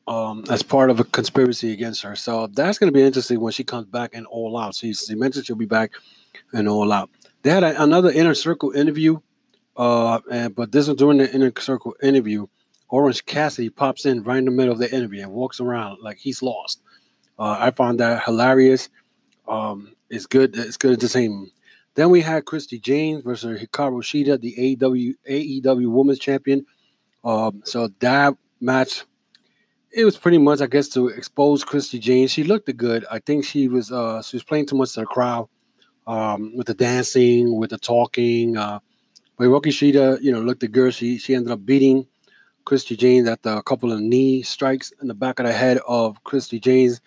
um, 0.08 0.44
as 0.50 0.64
part 0.64 0.90
of 0.90 1.00
a 1.00 1.04
conspiracy 1.04 1.74
against 1.74 2.02
her. 2.04 2.16
So 2.16 2.48
that's 2.48 2.78
going 2.78 2.92
to 2.92 2.98
be 2.98 3.04
interesting 3.04 3.40
when 3.40 3.54
she 3.54 3.64
comes 3.64 3.86
back 3.88 4.12
and 4.14 4.26
all 4.28 4.58
out. 4.58 4.76
She, 4.76 4.94
she 4.94 5.16
mentioned 5.16 5.46
she'll 5.46 5.56
be 5.56 5.66
back 5.66 5.92
and 6.54 6.68
all 6.68 6.92
out. 6.92 7.10
They 7.44 7.50
had 7.50 7.64
a, 7.64 7.82
another 7.82 8.12
inner 8.12 8.34
circle 8.34 8.72
interview, 8.72 9.20
uh, 9.76 10.20
and 10.32 10.56
but 10.56 10.72
this 10.72 10.88
was 10.88 10.98
during 10.98 11.18
the 11.18 11.34
inner 11.34 11.52
circle 11.60 11.96
interview. 12.02 12.48
Orange 12.90 13.26
Cassidy 13.26 13.70
pops 13.70 14.06
in 14.06 14.24
right 14.24 14.38
in 14.38 14.46
the 14.46 14.52
middle 14.52 14.72
of 14.72 14.80
the 14.80 14.94
interview 14.94 15.22
and 15.22 15.32
walks 15.32 15.60
around 15.60 16.00
like 16.02 16.18
he's 16.18 16.42
lost. 16.42 16.82
Uh, 17.38 17.58
I 17.60 17.72
found 17.72 18.00
that 18.00 18.24
hilarious. 18.24 18.90
Um, 19.48 19.94
it's 20.10 20.26
good. 20.26 20.58
It's 20.58 20.78
good 20.78 20.94
entertainment. 20.94 21.52
Then 21.96 22.10
we 22.10 22.22
had 22.22 22.46
Christy 22.46 22.80
James 22.80 23.24
versus 23.24 23.60
Hikaru 23.60 24.02
Shida, 24.02 24.40
the 24.40 24.56
AEW 24.78 25.16
AEW 25.30 25.92
Women's 25.92 26.20
Champion. 26.20 26.66
Um, 27.24 27.62
so 27.66 27.90
that 28.00 28.36
match, 28.62 29.04
it 29.98 30.06
was 30.06 30.16
pretty 30.16 30.38
much, 30.38 30.62
I 30.62 30.68
guess, 30.68 30.88
to 30.90 31.08
expose 31.08 31.64
Christy 31.64 31.98
James. 31.98 32.30
She 32.30 32.44
looked 32.44 32.74
good. 32.78 33.04
I 33.10 33.18
think 33.18 33.44
she 33.44 33.68
was 33.68 33.92
uh, 33.92 34.22
she 34.22 34.36
was 34.36 34.44
playing 34.44 34.68
too 34.68 34.76
much 34.78 34.94
to 34.94 35.00
the 35.00 35.06
crowd 35.08 35.50
um, 36.06 36.56
with 36.56 36.68
the 36.68 36.76
dancing, 36.76 37.58
with 37.58 37.72
the 37.72 37.80
talking. 37.80 38.56
Uh, 38.56 38.78
but 39.40 39.46
Roki 39.46 39.72
Shida, 39.72 40.22
you 40.22 40.32
know, 40.32 40.40
looked 40.40 40.72
good. 40.72 40.94
She 40.94 41.18
she 41.18 41.34
ended 41.34 41.52
up 41.52 41.66
beating 41.66 42.06
Christy 42.64 42.96
James 42.96 43.28
at 43.28 43.40
a 43.46 43.64
couple 43.64 43.92
of 43.92 44.00
knee 44.00 44.44
strikes 44.44 44.94
in 45.02 45.08
the 45.08 45.16
back 45.16 45.40
of 45.40 45.48
the 45.48 45.52
head 45.52 45.80
of 45.88 46.24
Christy 46.24 46.60
James. 46.60 47.02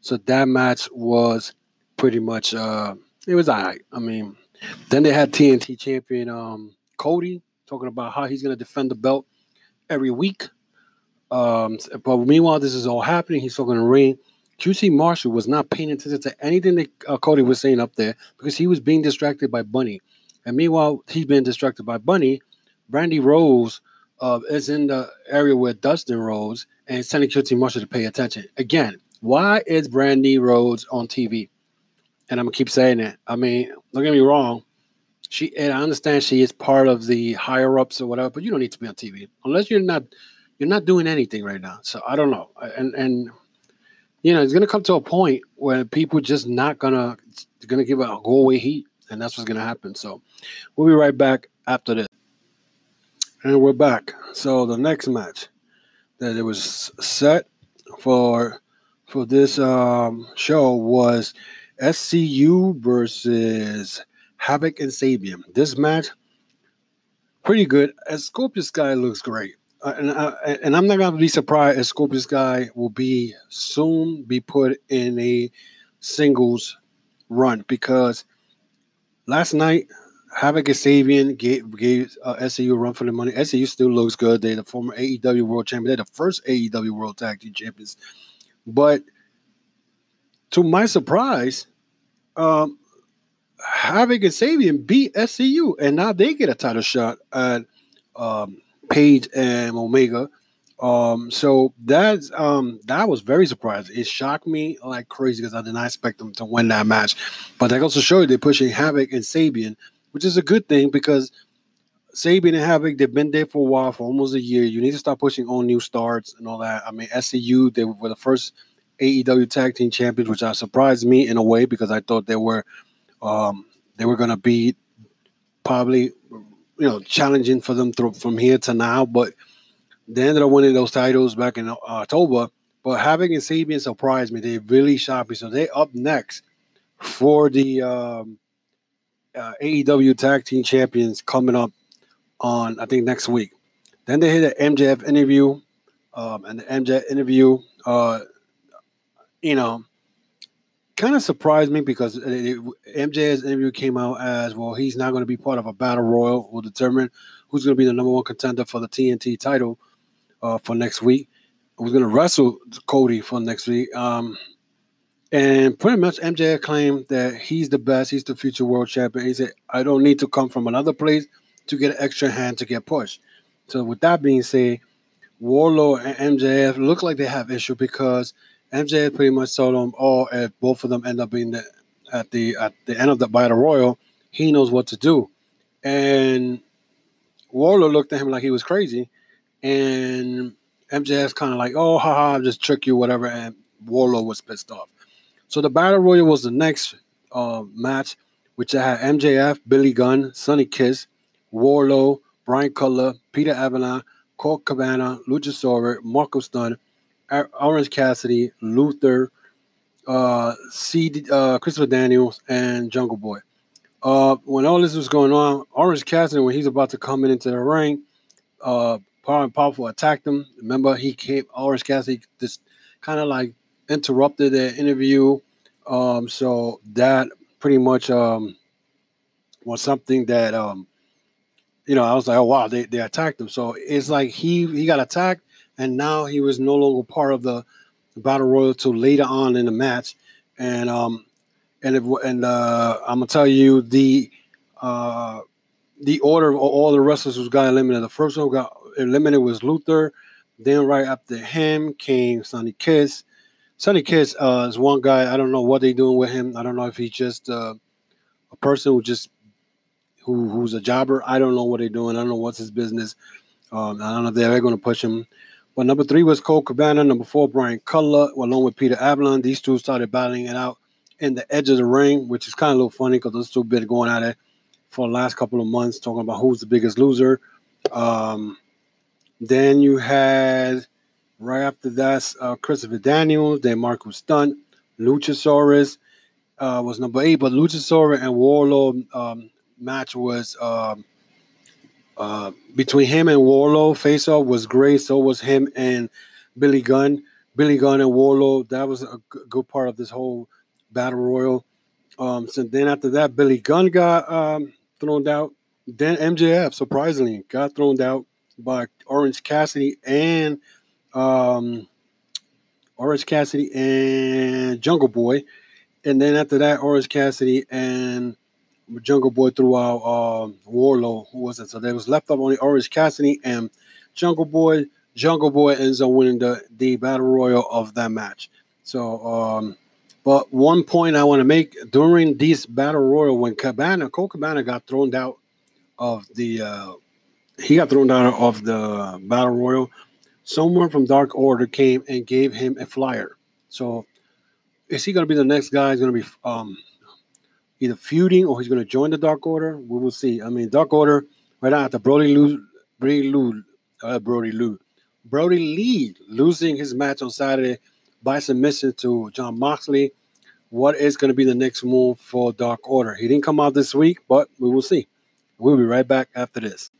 So 0.00 0.16
that 0.16 0.46
match 0.46 0.88
was 0.92 1.52
pretty 1.96 2.20
much 2.20 2.54
uh, 2.54 2.94
it 3.26 3.34
was 3.34 3.48
all 3.48 3.60
right. 3.60 3.82
I 3.92 3.98
mean, 3.98 4.36
then 4.90 5.02
they 5.02 5.12
had 5.12 5.32
TNT 5.32 5.76
champion 5.76 6.28
um, 6.28 6.76
Cody 6.96 7.42
talking 7.66 7.88
about 7.88 8.12
how 8.12 8.26
he's 8.26 8.44
going 8.44 8.56
to 8.56 8.64
defend 8.64 8.92
the 8.92 8.94
belt 8.94 9.26
every 9.90 10.12
week. 10.12 10.48
Um, 11.30 11.78
but 12.04 12.18
meanwhile, 12.18 12.60
this 12.60 12.74
is 12.74 12.86
all 12.86 13.02
happening. 13.02 13.40
He's 13.40 13.56
talking 13.56 13.74
to 13.74 13.82
ring. 13.82 14.18
QT 14.58 14.90
Marshall 14.92 15.32
was 15.32 15.46
not 15.46 15.68
paying 15.70 15.90
attention 15.90 16.20
to 16.22 16.44
anything 16.44 16.76
that 16.76 16.90
uh, 17.08 17.18
Cody 17.18 17.42
was 17.42 17.60
saying 17.60 17.80
up 17.80 17.94
there 17.96 18.16
because 18.38 18.56
he 18.56 18.66
was 18.66 18.80
being 18.80 19.02
distracted 19.02 19.50
by 19.50 19.62
Bunny. 19.62 20.00
And 20.46 20.56
meanwhile, 20.56 21.02
he's 21.08 21.26
been 21.26 21.44
distracted 21.44 21.82
by 21.82 21.98
Bunny. 21.98 22.40
Brandi 22.90 23.22
Rhodes 23.22 23.80
uh, 24.20 24.40
is 24.48 24.68
in 24.68 24.86
the 24.86 25.10
area 25.28 25.56
where 25.56 25.74
Dustin 25.74 26.18
Rhodes 26.18 26.66
and 26.86 27.06
telling 27.06 27.28
QT 27.28 27.58
Marshall 27.58 27.82
to 27.82 27.86
pay 27.86 28.06
attention. 28.06 28.46
Again, 28.56 28.96
why 29.20 29.62
is 29.66 29.88
Brandi 29.88 30.40
Rhodes 30.40 30.86
on 30.90 31.08
TV? 31.08 31.50
and 32.28 32.40
I'm 32.40 32.46
gonna 32.46 32.54
keep 32.54 32.70
saying 32.70 33.00
it. 33.00 33.16
I 33.26 33.36
mean, 33.36 33.72
don't 33.92 34.02
get 34.02 34.12
me 34.12 34.20
wrong. 34.20 34.62
She 35.28 35.56
and 35.56 35.72
I 35.72 35.82
understand 35.82 36.22
she 36.22 36.42
is 36.42 36.52
part 36.52 36.88
of 36.88 37.06
the 37.06 37.34
higher 37.34 37.78
ups 37.78 38.00
or 38.00 38.06
whatever, 38.06 38.30
but 38.30 38.42
you 38.42 38.50
don't 38.50 38.60
need 38.60 38.72
to 38.72 38.78
be 38.78 38.86
on 38.86 38.94
TV 38.94 39.28
unless 39.44 39.70
you're 39.70 39.80
not 39.80 40.04
you're 40.58 40.68
not 40.68 40.84
doing 40.84 41.06
anything 41.06 41.44
right 41.44 41.60
now. 41.60 41.78
So 41.82 42.00
I 42.06 42.16
don't 42.16 42.30
know. 42.30 42.50
And 42.76 42.94
and 42.94 43.30
you 44.22 44.32
know, 44.32 44.42
it's 44.42 44.52
gonna 44.52 44.66
come 44.66 44.82
to 44.84 44.94
a 44.94 45.00
point 45.00 45.42
where 45.56 45.84
people 45.84 46.20
just 46.20 46.48
not 46.48 46.78
gonna 46.78 47.16
gonna 47.66 47.84
give 47.84 48.00
a 48.00 48.06
go 48.06 48.40
away 48.40 48.58
heat, 48.58 48.86
and 49.10 49.20
that's 49.20 49.36
what's 49.36 49.46
gonna 49.46 49.60
happen. 49.60 49.94
So 49.94 50.22
we'll 50.74 50.88
be 50.88 50.94
right 50.94 51.16
back 51.16 51.48
after 51.66 51.94
this. 51.94 52.06
And 53.44 53.60
we're 53.60 53.72
back. 53.72 54.12
So 54.32 54.66
the 54.66 54.78
next 54.78 55.08
match 55.08 55.48
that 56.18 56.36
it 56.36 56.42
was 56.42 56.90
set 57.00 57.46
for 57.98 58.60
for 59.06 59.24
this 59.24 59.58
um, 59.58 60.26
show 60.34 60.72
was 60.72 61.34
SCU 61.80 62.78
versus 62.80 64.04
Havoc 64.38 64.80
and 64.80 64.90
Sabian. 64.90 65.42
This 65.54 65.76
match, 65.76 66.08
pretty 67.44 67.66
good. 67.66 67.92
As 68.08 68.24
Scorpio 68.24 68.62
Sky 68.62 68.94
looks 68.94 69.20
great. 69.20 69.56
Uh, 69.86 69.94
and, 69.98 70.10
uh, 70.10 70.34
and 70.64 70.76
I'm 70.76 70.88
not 70.88 70.98
gonna 70.98 71.16
be 71.16 71.28
surprised 71.28 71.78
if 71.78 71.86
Scorpio 71.86 72.18
Sky 72.18 72.70
will 72.74 72.90
be 72.90 73.32
soon 73.48 74.24
be 74.24 74.40
put 74.40 74.80
in 74.88 75.16
a 75.20 75.48
singles 76.00 76.76
run 77.28 77.64
because 77.68 78.24
last 79.28 79.54
night 79.54 79.86
Havoc 80.36 80.66
and 80.66 80.76
Sabian 80.76 81.38
gave, 81.38 81.70
gave 81.78 82.18
uh, 82.24 82.34
SCU 82.34 82.72
a 82.72 82.76
run 82.76 82.94
for 82.94 83.04
the 83.04 83.12
money. 83.12 83.30
SCU 83.30 83.68
still 83.68 83.92
looks 83.92 84.16
good. 84.16 84.42
They're 84.42 84.56
the 84.56 84.64
former 84.64 84.96
AEW 84.96 85.42
World 85.42 85.68
Champion. 85.68 85.86
They're 85.86 86.04
the 86.04 86.12
first 86.12 86.44
AEW 86.46 86.90
World 86.90 87.16
Tag 87.16 87.38
Team 87.38 87.52
Champions. 87.54 87.96
But 88.66 89.04
to 90.50 90.64
my 90.64 90.86
surprise, 90.86 91.68
um, 92.34 92.76
Havoc 93.64 94.24
and 94.24 94.32
Sabian 94.32 94.84
beat 94.84 95.14
SCU, 95.14 95.74
and 95.78 95.94
now 95.94 96.12
they 96.12 96.34
get 96.34 96.48
a 96.48 96.56
title 96.56 96.82
shot 96.82 97.18
at 97.32 97.62
um, 98.16 98.58
Page 98.88 99.28
and 99.34 99.76
Omega. 99.76 100.28
Um, 100.78 101.30
so 101.30 101.72
that's 101.84 102.30
um, 102.34 102.80
that 102.84 103.08
was 103.08 103.22
very 103.22 103.46
surprising. 103.46 103.96
It 103.96 104.06
shocked 104.06 104.46
me 104.46 104.76
like 104.84 105.08
crazy 105.08 105.42
because 105.42 105.54
I 105.54 105.62
did 105.62 105.74
not 105.74 105.86
expect 105.86 106.18
them 106.18 106.32
to 106.34 106.44
win 106.44 106.68
that 106.68 106.86
match. 106.86 107.16
But 107.58 107.68
that 107.68 107.80
goes 107.80 107.94
to 107.94 108.02
show 108.02 108.20
you 108.20 108.26
they're 108.26 108.38
pushing 108.38 108.68
Havoc 108.68 109.12
and 109.12 109.22
Sabian, 109.22 109.76
which 110.10 110.24
is 110.24 110.36
a 110.36 110.42
good 110.42 110.68
thing 110.68 110.90
because 110.90 111.32
Sabian 112.14 112.48
and 112.48 112.56
Havoc 112.56 112.98
they've 112.98 113.12
been 113.12 113.30
there 113.30 113.46
for 113.46 113.66
a 113.66 113.70
while, 113.70 113.92
for 113.92 114.04
almost 114.04 114.34
a 114.34 114.40
year. 114.40 114.64
You 114.64 114.82
need 114.82 114.90
to 114.90 114.98
start 114.98 115.18
pushing 115.18 115.48
on 115.48 115.66
new 115.66 115.80
starts 115.80 116.34
and 116.38 116.46
all 116.46 116.58
that. 116.58 116.82
I 116.86 116.90
mean, 116.90 117.08
SCU 117.08 117.72
they 117.72 117.84
were 117.84 118.10
the 118.10 118.16
first 118.16 118.52
AEW 119.00 119.48
Tag 119.48 119.74
Team 119.74 119.90
Champions, 119.90 120.28
which 120.28 120.42
I 120.42 120.52
surprised 120.52 121.06
me 121.06 121.26
in 121.26 121.38
a 121.38 121.42
way 121.42 121.64
because 121.64 121.90
I 121.90 122.00
thought 122.00 122.26
they 122.26 122.36
were 122.36 122.64
um, 123.22 123.64
they 123.96 124.04
were 124.04 124.16
going 124.16 124.30
to 124.30 124.36
be 124.36 124.76
probably 125.64 126.12
you 126.78 126.88
know 126.88 127.00
challenging 127.00 127.60
for 127.60 127.74
them 127.74 127.92
through, 127.92 128.14
from 128.14 128.38
here 128.38 128.58
to 128.58 128.74
now, 128.74 129.06
but 129.06 129.32
they 130.08 130.28
ended 130.28 130.42
up 130.42 130.50
winning 130.50 130.74
those 130.74 130.90
titles 130.90 131.34
back 131.34 131.58
in 131.58 131.68
uh, 131.68 131.76
October. 131.86 132.48
But 132.82 133.00
Havoc 133.00 133.30
and 133.30 133.40
Sabian 133.40 133.80
surprised 133.80 134.32
me. 134.32 134.40
They 134.40 134.58
really 134.58 134.96
shocked 134.96 135.30
me. 135.30 135.36
So 135.36 135.50
they 135.50 135.68
up 135.70 135.92
next 135.92 136.42
for 137.00 137.50
the 137.50 137.82
um, 137.82 138.38
uh, 139.34 139.52
AEW 139.60 140.16
Tag 140.16 140.44
Team 140.44 140.62
Champions 140.62 141.20
coming 141.22 141.56
up 141.56 141.72
on 142.40 142.78
I 142.78 142.86
think 142.86 143.04
next 143.04 143.28
week. 143.28 143.52
Then 144.04 144.20
they 144.20 144.30
hit 144.30 144.56
an 144.56 144.76
MJF 144.76 145.02
interview, 145.02 145.60
um, 146.14 146.44
and 146.44 146.60
the 146.60 146.64
MJF 146.64 147.10
interview 147.10 147.58
uh, 147.86 148.20
you 149.42 149.54
know, 149.54 149.84
kind 150.96 151.14
of 151.14 151.22
surprised 151.22 151.70
me 151.70 151.82
because 151.82 152.16
it, 152.16 152.58
MJ's 152.96 153.44
interview 153.44 153.70
came 153.70 153.96
out 153.96 154.20
as 154.20 154.54
well. 154.54 154.74
He's 154.74 154.96
not 154.96 155.10
going 155.12 155.22
to 155.22 155.26
be 155.26 155.36
part 155.36 155.58
of 155.58 155.66
a 155.66 155.72
battle 155.72 156.04
royal. 156.04 156.48
Will 156.50 156.62
determine 156.62 157.10
who's 157.48 157.64
going 157.64 157.76
to 157.76 157.78
be 157.78 157.84
the 157.84 157.92
number 157.92 158.10
one 158.10 158.24
contender 158.24 158.64
for 158.64 158.80
the 158.80 158.88
TNT 158.88 159.38
title 159.38 159.78
uh, 160.42 160.58
for 160.58 160.74
next 160.74 161.02
week. 161.02 161.28
Who's 161.76 161.92
going 161.92 162.02
to 162.02 162.08
wrestle 162.08 162.58
Cody 162.86 163.20
for 163.20 163.40
next 163.40 163.66
week? 163.66 163.94
Um, 163.94 164.38
and 165.30 165.78
pretty 165.78 165.98
much 165.98 166.18
MJ 166.18 166.60
claimed 166.60 167.06
that 167.08 167.34
he's 167.34 167.68
the 167.68 167.78
best. 167.78 168.10
He's 168.10 168.24
the 168.24 168.34
future 168.34 168.64
world 168.64 168.88
champion. 168.88 169.26
He 169.26 169.34
said, 169.34 169.52
"I 169.68 169.82
don't 169.82 170.02
need 170.02 170.18
to 170.20 170.28
come 170.28 170.48
from 170.48 170.66
another 170.66 170.94
place 170.94 171.26
to 171.66 171.76
get 171.76 171.90
an 171.90 171.96
extra 171.98 172.30
hand 172.30 172.58
to 172.58 172.64
get 172.64 172.86
pushed." 172.86 173.20
So 173.66 173.84
with 173.84 174.00
that 174.00 174.22
being 174.22 174.42
said, 174.42 174.80
Wardlow 175.42 176.02
and 176.02 176.38
MJF 176.38 176.78
look 176.78 177.02
like 177.02 177.18
they 177.18 177.26
have 177.26 177.50
issue 177.50 177.74
because 177.74 178.32
MJ 178.72 179.14
pretty 179.14 179.30
much 179.30 179.54
told 179.56 179.74
them, 179.74 179.92
"Oh, 179.98 180.26
if 180.32 180.52
both 180.60 180.84
of 180.84 180.90
them 180.90 181.04
end 181.06 181.20
up 181.20 181.30
being 181.30 181.52
the, 181.52 181.64
at 182.12 182.30
the 182.30 182.56
at 182.56 182.74
the 182.86 182.98
end 182.98 183.10
of 183.10 183.18
the 183.18 183.28
battle 183.28 183.58
royal, 183.58 183.98
he 184.30 184.52
knows 184.52 184.70
what 184.70 184.86
to 184.88 184.96
do." 184.96 185.30
And 185.84 186.60
Wardlow 187.52 187.92
looked 187.92 188.12
at 188.12 188.20
him 188.20 188.28
like 188.28 188.42
he 188.42 188.50
was 188.50 188.62
crazy, 188.62 189.08
and 189.62 190.54
MJF's 190.92 191.32
kind 191.32 191.52
of 191.52 191.58
like, 191.58 191.74
"Oh, 191.76 191.98
haha, 191.98 192.34
I'll 192.34 192.42
just 192.42 192.62
trick 192.62 192.86
you, 192.86 192.96
whatever." 192.96 193.26
And 193.26 193.54
Wardlow 193.84 194.24
was 194.24 194.40
pissed 194.40 194.70
off. 194.70 194.88
So 195.48 195.60
the 195.60 195.70
battle 195.70 196.00
royal 196.00 196.26
was 196.26 196.42
the 196.42 196.50
next 196.50 196.96
uh, 197.32 197.62
match, 197.72 198.16
which 198.56 198.72
had 198.72 198.98
MJF, 199.00 199.60
Billy 199.66 199.92
Gunn, 199.92 200.32
Sonny 200.34 200.64
Kiss, 200.64 201.06
Wardlow, 201.52 202.20
Brian 202.44 202.72
Cutler, 202.72 203.14
Peter 203.32 203.52
Avalon, 203.52 204.02
Colt 204.36 204.64
Cabana, 204.64 205.18
Luchasaurus, 205.28 206.02
Marko 206.02 206.40
Stunt, 206.40 206.78
Orange 207.30 207.90
Cassidy, 207.90 208.52
Luther, 208.60 209.30
uh, 210.06 210.54
C. 210.70 211.24
Uh, 211.30 211.58
Christopher 211.58 211.86
Daniels, 211.86 212.40
and 212.48 212.90
Jungle 212.90 213.16
Boy. 213.16 213.38
Uh, 214.02 214.36
when 214.44 214.66
all 214.66 214.80
this 214.80 214.94
was 214.94 215.08
going 215.08 215.32
on, 215.32 215.64
Orange 215.72 216.04
Cassidy, 216.04 216.40
when 216.40 216.54
he's 216.54 216.66
about 216.66 216.90
to 216.90 216.98
come 216.98 217.24
in 217.24 217.30
into 217.30 217.50
the 217.50 217.58
ring, 217.58 218.02
uh, 218.62 218.98
Proud 219.24 219.42
and 219.42 219.54
Powerful 219.54 219.88
attacked 219.88 220.26
him. 220.26 220.46
Remember, 220.58 220.94
he 220.94 221.12
came. 221.12 221.44
Orange 221.52 221.82
Cassidy 221.82 222.22
just 222.38 222.60
kind 223.00 223.18
of 223.18 223.26
like 223.26 223.52
interrupted 223.88 224.52
their 224.52 224.74
interview. 224.74 225.38
Um, 225.86 226.28
so 226.28 226.80
that 226.92 227.28
pretty 227.58 227.78
much 227.78 228.10
um, 228.10 228.56
was 229.64 229.82
something 229.82 230.26
that 230.26 230.54
um, 230.54 230.86
you 231.86 231.96
know 231.96 232.04
I 232.04 232.14
was 232.14 232.28
like, 232.28 232.36
oh 232.36 232.44
wow, 232.44 232.68
they, 232.68 232.84
they 232.84 233.00
attacked 233.00 233.40
him. 233.40 233.48
So 233.48 233.76
it's 233.76 234.08
like 234.08 234.30
he 234.30 234.66
he 234.66 234.86
got 234.86 235.00
attacked 235.00 235.42
and 235.78 235.96
now 235.96 236.24
he 236.24 236.40
was 236.40 236.58
no 236.58 236.74
longer 236.74 237.06
part 237.06 237.32
of 237.32 237.42
the, 237.42 237.64
battle 238.16 238.46
royal 238.46 238.72
till 238.72 238.94
later 238.96 239.24
on 239.24 239.56
in 239.56 239.66
the 239.66 239.70
match, 239.70 240.16
and 240.58 240.88
um, 240.88 241.26
and 241.82 241.96
if, 241.96 242.04
and 242.24 242.46
uh, 242.46 242.98
I'm 243.06 243.18
gonna 243.18 243.26
tell 243.26 243.46
you 243.46 243.82
the 243.82 244.30
uh, 244.80 245.40
the 246.00 246.18
order 246.20 246.48
of 246.48 246.56
all 246.56 246.92
the 246.92 247.00
wrestlers 247.00 247.36
who 247.36 247.50
got 247.50 247.68
eliminated. 247.68 248.02
The 248.02 248.08
first 248.08 248.36
one 248.36 248.46
who 248.46 248.52
got 248.52 248.74
eliminated 248.96 249.42
was 249.42 249.62
Luther. 249.62 250.12
Then 250.58 250.86
right 250.86 251.06
after 251.06 251.36
him 251.36 251.92
came 251.94 252.42
Sonny 252.42 252.72
Kiss. 252.72 253.24
Sonny 253.76 254.02
Kiss 254.02 254.34
uh, 254.40 254.66
is 254.68 254.78
one 254.78 255.02
guy. 255.02 255.32
I 255.32 255.36
don't 255.36 255.52
know 255.52 255.60
what 255.60 255.82
they're 255.82 255.92
doing 255.92 256.16
with 256.16 256.30
him. 256.30 256.56
I 256.56 256.62
don't 256.62 256.76
know 256.76 256.86
if 256.86 256.96
he's 256.96 257.10
just 257.10 257.50
uh, 257.50 257.74
a 258.50 258.56
person 258.56 258.92
who 258.92 259.02
just 259.02 259.28
who 260.22 260.48
who's 260.48 260.72
a 260.72 260.80
jobber. 260.80 261.22
I 261.26 261.38
don't 261.38 261.54
know 261.54 261.64
what 261.64 261.80
they're 261.80 261.88
doing. 261.88 262.16
I 262.16 262.20
don't 262.20 262.28
know 262.28 262.36
what's 262.36 262.58
his 262.58 262.70
business. 262.70 263.14
Um, 263.72 264.00
I 264.00 264.12
don't 264.12 264.22
know 264.22 264.28
if 264.30 264.34
they're 264.34 264.50
ever 264.50 264.60
going 264.60 264.76
to 264.76 264.82
push 264.82 265.02
him. 265.02 265.26
But 265.76 265.84
number 265.84 266.04
three 266.04 266.22
was 266.22 266.40
Colt 266.40 266.64
Cabana. 266.64 267.04
Number 267.04 267.24
four, 267.24 267.48
Brian 267.50 267.80
Cutler, 267.84 268.30
along 268.34 268.64
with 268.64 268.76
Peter 268.76 268.96
Avalon. 268.98 269.42
These 269.42 269.60
two 269.60 269.76
started 269.76 270.10
battling 270.10 270.46
it 270.46 270.56
out 270.56 270.78
in 271.20 271.34
the 271.34 271.54
edge 271.54 271.68
of 271.68 271.76
the 271.76 271.84
ring, 271.84 272.28
which 272.28 272.48
is 272.48 272.54
kind 272.54 272.70
of 272.70 272.76
a 272.76 272.78
little 272.78 272.90
funny 272.90 273.18
because 273.18 273.34
those 273.34 273.50
two 273.50 273.62
been 273.62 273.86
going 273.86 274.10
at 274.10 274.22
it 274.22 274.36
for 274.88 275.06
the 275.06 275.12
last 275.12 275.36
couple 275.36 275.60
of 275.60 275.66
months, 275.66 275.98
talking 275.98 276.22
about 276.22 276.40
who's 276.40 276.60
the 276.60 276.66
biggest 276.66 276.98
loser. 276.98 277.40
Um, 277.92 278.56
then 279.38 279.80
you 279.80 279.98
had 279.98 280.86
right 281.38 281.64
after 281.64 281.90
that 281.90 282.34
uh, 282.40 282.56
Christopher 282.56 282.98
Daniels, 282.98 283.60
then 283.60 283.78
Marko 283.78 284.10
Stunt, 284.10 284.56
Luchasaurus 284.98 285.98
uh, 286.58 286.80
was 286.82 286.98
number 286.98 287.20
eight, 287.20 287.36
but 287.36 287.52
Luchasaurus 287.52 288.22
and 288.22 288.32
Wardlow 288.32 289.14
um, 289.14 289.50
match 289.78 290.16
was 290.16 290.56
um, 290.58 291.04
uh, 292.16 292.52
between 292.74 293.06
him 293.06 293.28
and 293.28 293.40
Wardlow. 293.40 293.96
Face 293.96 294.28
off 294.28 294.46
was 294.46 294.66
great. 294.66 295.00
So 295.00 295.18
was 295.18 295.40
him 295.40 295.68
and 295.76 296.10
Billy 296.58 296.82
Gunn. 296.82 297.22
Billy 297.54 297.78
Gunn 297.78 298.00
and 298.00 298.10
Wardlow. 298.10 298.68
That 298.68 298.88
was 298.88 299.02
a 299.02 299.18
good 299.48 299.68
part 299.68 299.88
of 299.88 299.96
this 299.96 300.10
whole 300.10 300.48
battle 300.90 301.20
royal. 301.20 301.64
Um, 302.18 302.48
so 302.48 302.62
then 302.62 302.88
after 302.88 303.10
that, 303.10 303.36
Billy 303.36 303.58
Gunn 303.58 303.86
got 303.86 304.30
um, 304.30 304.72
thrown 305.00 305.26
out. 305.28 305.52
Then 305.86 306.16
MJF 306.16 306.74
surprisingly 306.74 307.44
got 307.48 307.74
thrown 307.74 308.00
out 308.00 308.26
by 308.58 308.86
Orange 309.06 309.42
Cassidy 309.42 309.96
and 310.04 310.58
um, 311.14 311.86
Orange 312.96 313.26
Cassidy 313.26 313.70
and 313.74 314.80
Jungle 314.80 315.08
Boy. 315.08 315.44
And 316.04 316.20
then 316.20 316.34
after 316.36 316.58
that, 316.58 316.80
Orange 316.80 317.08
Cassidy 317.08 317.64
and 317.70 318.36
Jungle 319.02 319.30
Boy 319.30 319.50
threw 319.50 319.76
out 319.76 319.96
uh, 319.98 320.48
Wardlow. 320.68 321.26
Who 321.32 321.40
was 321.40 321.58
it? 321.58 321.70
So 321.70 321.80
they 321.80 321.92
was 321.92 322.08
left 322.08 322.30
up 322.30 322.38
only 322.38 322.56
Orange 322.58 322.90
Cassidy 322.90 323.40
and 323.44 323.70
Jungle 324.14 324.44
Boy. 324.44 324.86
Jungle 325.14 325.50
Boy 325.50 325.74
ends 325.74 326.00
up 326.00 326.10
winning 326.10 326.38
the, 326.38 326.62
the 326.76 326.96
battle 326.96 327.26
royal 327.26 327.66
of 327.70 327.94
that 327.94 328.10
match. 328.10 328.50
So, 328.82 329.24
um, 329.26 329.76
but 330.24 330.52
one 330.52 330.84
point 330.84 331.16
I 331.16 331.24
want 331.24 331.40
to 331.40 331.44
make 331.44 331.76
during 331.90 332.36
this 332.36 332.66
battle 332.66 333.00
royal, 333.00 333.38
when 333.38 333.54
Cabana, 333.54 334.10
Colt 334.10 334.32
Cabana 334.32 334.62
got 334.62 334.86
thrown 334.86 335.14
out 335.14 335.38
of 335.98 336.26
the, 336.34 336.62
uh, 336.62 336.92
he 337.58 337.76
got 337.76 337.88
thrown 337.88 338.10
out 338.10 338.34
of 338.34 338.64
the 338.64 339.20
battle 339.24 339.56
royal. 339.56 339.90
Someone 340.44 340.90
from 340.90 341.06
Dark 341.06 341.34
Order 341.34 341.66
came 341.66 342.04
and 342.08 342.26
gave 342.26 342.52
him 342.52 342.76
a 342.78 342.86
flyer. 342.86 343.36
So, 343.68 344.04
is 344.88 345.04
he 345.04 345.12
going 345.12 345.22
to 345.22 345.28
be 345.28 345.34
the 345.34 345.44
next 345.44 345.70
guy? 345.70 345.90
He's 345.90 346.00
going 346.00 346.14
to 346.14 346.20
be 346.20 346.28
um, 346.44 346.76
either 347.80 347.96
feuding 347.96 348.46
or 348.46 348.60
he's 348.60 348.68
going 348.68 348.80
to 348.80 348.84
join 348.84 349.10
the 349.10 349.18
Dark 349.18 349.46
Order. 349.46 349.78
We 349.78 349.98
will 349.98 350.10
see. 350.10 350.42
I 350.42 350.48
mean, 350.48 350.68
Dark 350.68 350.92
Order 350.92 351.26
right 351.60 351.70
now 351.70 351.80
after 351.80 351.98
Brody 351.98 352.34
Lou, 352.34 352.64
Brody 352.98 353.30
Lou, 353.30 353.62
uh, 354.02 354.18
Brody 354.18 354.52
Lou, 354.52 354.78
Brodie 355.24 355.74
Lee 355.76 356.14
losing 356.28 356.76
his 356.76 356.94
match 356.94 357.20
on 357.20 357.30
Saturday 357.30 357.78
by 358.22 358.38
submission 358.38 358.92
to 358.94 359.30
Jon 359.32 359.58
Moxley. 359.58 360.12
What 360.70 360.96
is 360.96 361.16
going 361.16 361.30
to 361.30 361.34
be 361.34 361.44
the 361.44 361.54
next 361.54 361.84
move 361.84 362.20
for 362.20 362.52
Dark 362.52 362.88
Order? 362.88 363.14
He 363.14 363.26
didn't 363.26 363.44
come 363.44 363.58
out 363.58 363.74
this 363.74 363.94
week, 363.94 364.18
but 364.28 364.48
we 364.58 364.70
will 364.70 364.82
see. 364.82 365.08
We'll 365.58 365.76
be 365.76 365.84
right 365.84 366.06
back 366.06 366.28
after 366.34 366.60
this. 366.60 366.90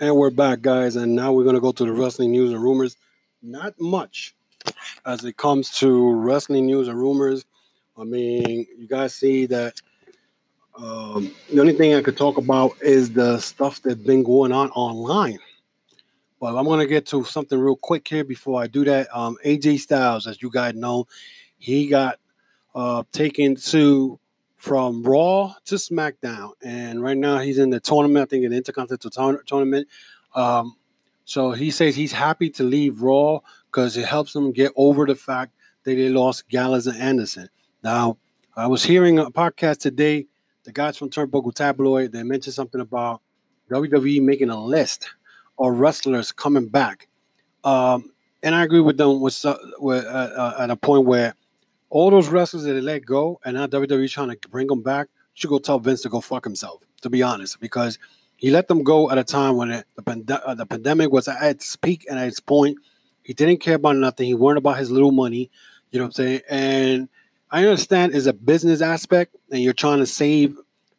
And 0.00 0.16
we're 0.16 0.30
back, 0.30 0.62
guys. 0.62 0.96
And 0.96 1.14
now 1.14 1.32
we're 1.32 1.44
going 1.44 1.54
to 1.54 1.60
go 1.60 1.72
to 1.72 1.84
the 1.84 1.92
wrestling 1.92 2.32
news 2.32 2.52
and 2.52 2.62
rumors. 2.62 2.96
Not 3.42 3.74
much 3.80 4.34
as 5.04 5.24
it 5.24 5.36
comes 5.36 5.70
to 5.78 6.12
wrestling 6.12 6.66
news 6.66 6.88
and 6.88 6.98
rumors. 6.98 7.44
I 7.96 8.04
mean, 8.04 8.66
you 8.76 8.88
guys 8.88 9.14
see 9.14 9.46
that 9.46 9.80
um, 10.78 11.32
the 11.50 11.60
only 11.60 11.72
thing 11.72 11.94
I 11.94 12.02
could 12.02 12.16
talk 12.16 12.36
about 12.36 12.72
is 12.82 13.12
the 13.12 13.38
stuff 13.38 13.80
that's 13.82 14.00
been 14.00 14.22
going 14.22 14.52
on 14.52 14.70
online. 14.70 15.38
But 16.38 16.54
I'm 16.54 16.64
going 16.64 16.80
to 16.80 16.86
get 16.86 17.06
to 17.06 17.24
something 17.24 17.58
real 17.58 17.76
quick 17.76 18.06
here 18.06 18.24
before 18.24 18.62
I 18.62 18.66
do 18.66 18.84
that. 18.84 19.08
Um, 19.16 19.38
AJ 19.44 19.80
Styles, 19.80 20.26
as 20.26 20.42
you 20.42 20.50
guys 20.50 20.74
know, 20.74 21.06
he 21.56 21.88
got 21.88 22.18
uh, 22.74 23.04
taken 23.12 23.56
to 23.56 24.18
from 24.56 25.02
Raw 25.02 25.54
to 25.66 25.76
SmackDown, 25.76 26.52
and 26.62 27.02
right 27.02 27.16
now 27.16 27.38
he's 27.38 27.58
in 27.58 27.70
the 27.70 27.80
tournament. 27.80 28.24
I 28.24 28.26
think 28.28 28.44
an 28.44 28.52
Intercontinental 28.52 29.10
tournament. 29.46 29.88
Um, 30.34 30.76
so 31.24 31.52
he 31.52 31.70
says 31.70 31.96
he's 31.96 32.12
happy 32.12 32.50
to 32.50 32.62
leave 32.62 33.00
Raw 33.00 33.40
because 33.70 33.96
it 33.96 34.04
helps 34.04 34.34
him 34.34 34.52
get 34.52 34.72
over 34.76 35.06
the 35.06 35.14
fact 35.14 35.52
that 35.84 35.94
they 35.94 36.08
lost 36.08 36.48
Gallows 36.48 36.86
and 36.86 37.00
Anderson. 37.00 37.48
Now, 37.82 38.18
I 38.56 38.66
was 38.66 38.82
hearing 38.82 39.18
a 39.18 39.30
podcast 39.30 39.78
today 39.78 40.26
the 40.66 40.72
guys 40.72 40.96
from 40.96 41.08
Turnbuckle 41.08 41.54
Tabloid, 41.54 42.12
they 42.12 42.22
mentioned 42.24 42.54
something 42.54 42.80
about 42.80 43.22
WWE 43.70 44.20
making 44.20 44.50
a 44.50 44.62
list 44.62 45.08
of 45.58 45.78
wrestlers 45.78 46.32
coming 46.32 46.66
back. 46.66 47.08
Um, 47.64 48.10
and 48.42 48.54
I 48.54 48.64
agree 48.64 48.80
with 48.80 48.98
them 48.98 49.20
with, 49.20 49.44
uh, 49.44 49.56
with 49.78 50.04
uh, 50.04 50.08
uh, 50.08 50.56
at 50.58 50.70
a 50.70 50.76
point 50.76 51.06
where 51.06 51.34
all 51.88 52.10
those 52.10 52.28
wrestlers 52.28 52.64
that 52.64 52.74
they 52.74 52.80
let 52.80 53.06
go 53.06 53.40
and 53.44 53.56
now 53.56 53.66
WWE 53.66 54.10
trying 54.10 54.36
to 54.36 54.48
bring 54.48 54.66
them 54.66 54.82
back, 54.82 55.08
should 55.34 55.50
go 55.50 55.58
tell 55.58 55.78
Vince 55.78 56.00
to 56.02 56.08
go 56.08 56.20
fuck 56.20 56.44
himself, 56.44 56.82
to 57.02 57.10
be 57.10 57.22
honest, 57.22 57.60
because 57.60 57.98
he 58.36 58.50
let 58.50 58.68
them 58.68 58.82
go 58.82 59.10
at 59.10 59.18
a 59.18 59.24
time 59.24 59.56
when 59.56 59.70
it, 59.70 59.86
the, 59.94 60.02
pand- 60.02 60.30
uh, 60.30 60.54
the 60.54 60.66
pandemic 60.66 61.12
was 61.12 61.28
at 61.28 61.42
its 61.42 61.76
peak 61.76 62.06
and 62.08 62.18
at 62.18 62.26
its 62.26 62.40
point. 62.40 62.78
He 63.22 63.34
didn't 63.34 63.58
care 63.58 63.74
about 63.74 63.96
nothing. 63.96 64.26
He 64.26 64.34
worried 64.34 64.58
about 64.58 64.78
his 64.78 64.90
little 64.90 65.12
money, 65.12 65.50
you 65.90 65.98
know 65.98 66.06
what 66.06 66.18
I'm 66.18 66.24
saying? 66.24 66.40
And 66.48 67.08
I 67.50 67.64
understand 67.66 68.14
is 68.14 68.26
a 68.26 68.32
business 68.32 68.80
aspect, 68.80 69.36
and 69.50 69.62
you're 69.62 69.72
trying 69.72 69.98
to 69.98 70.06
save 70.06 70.56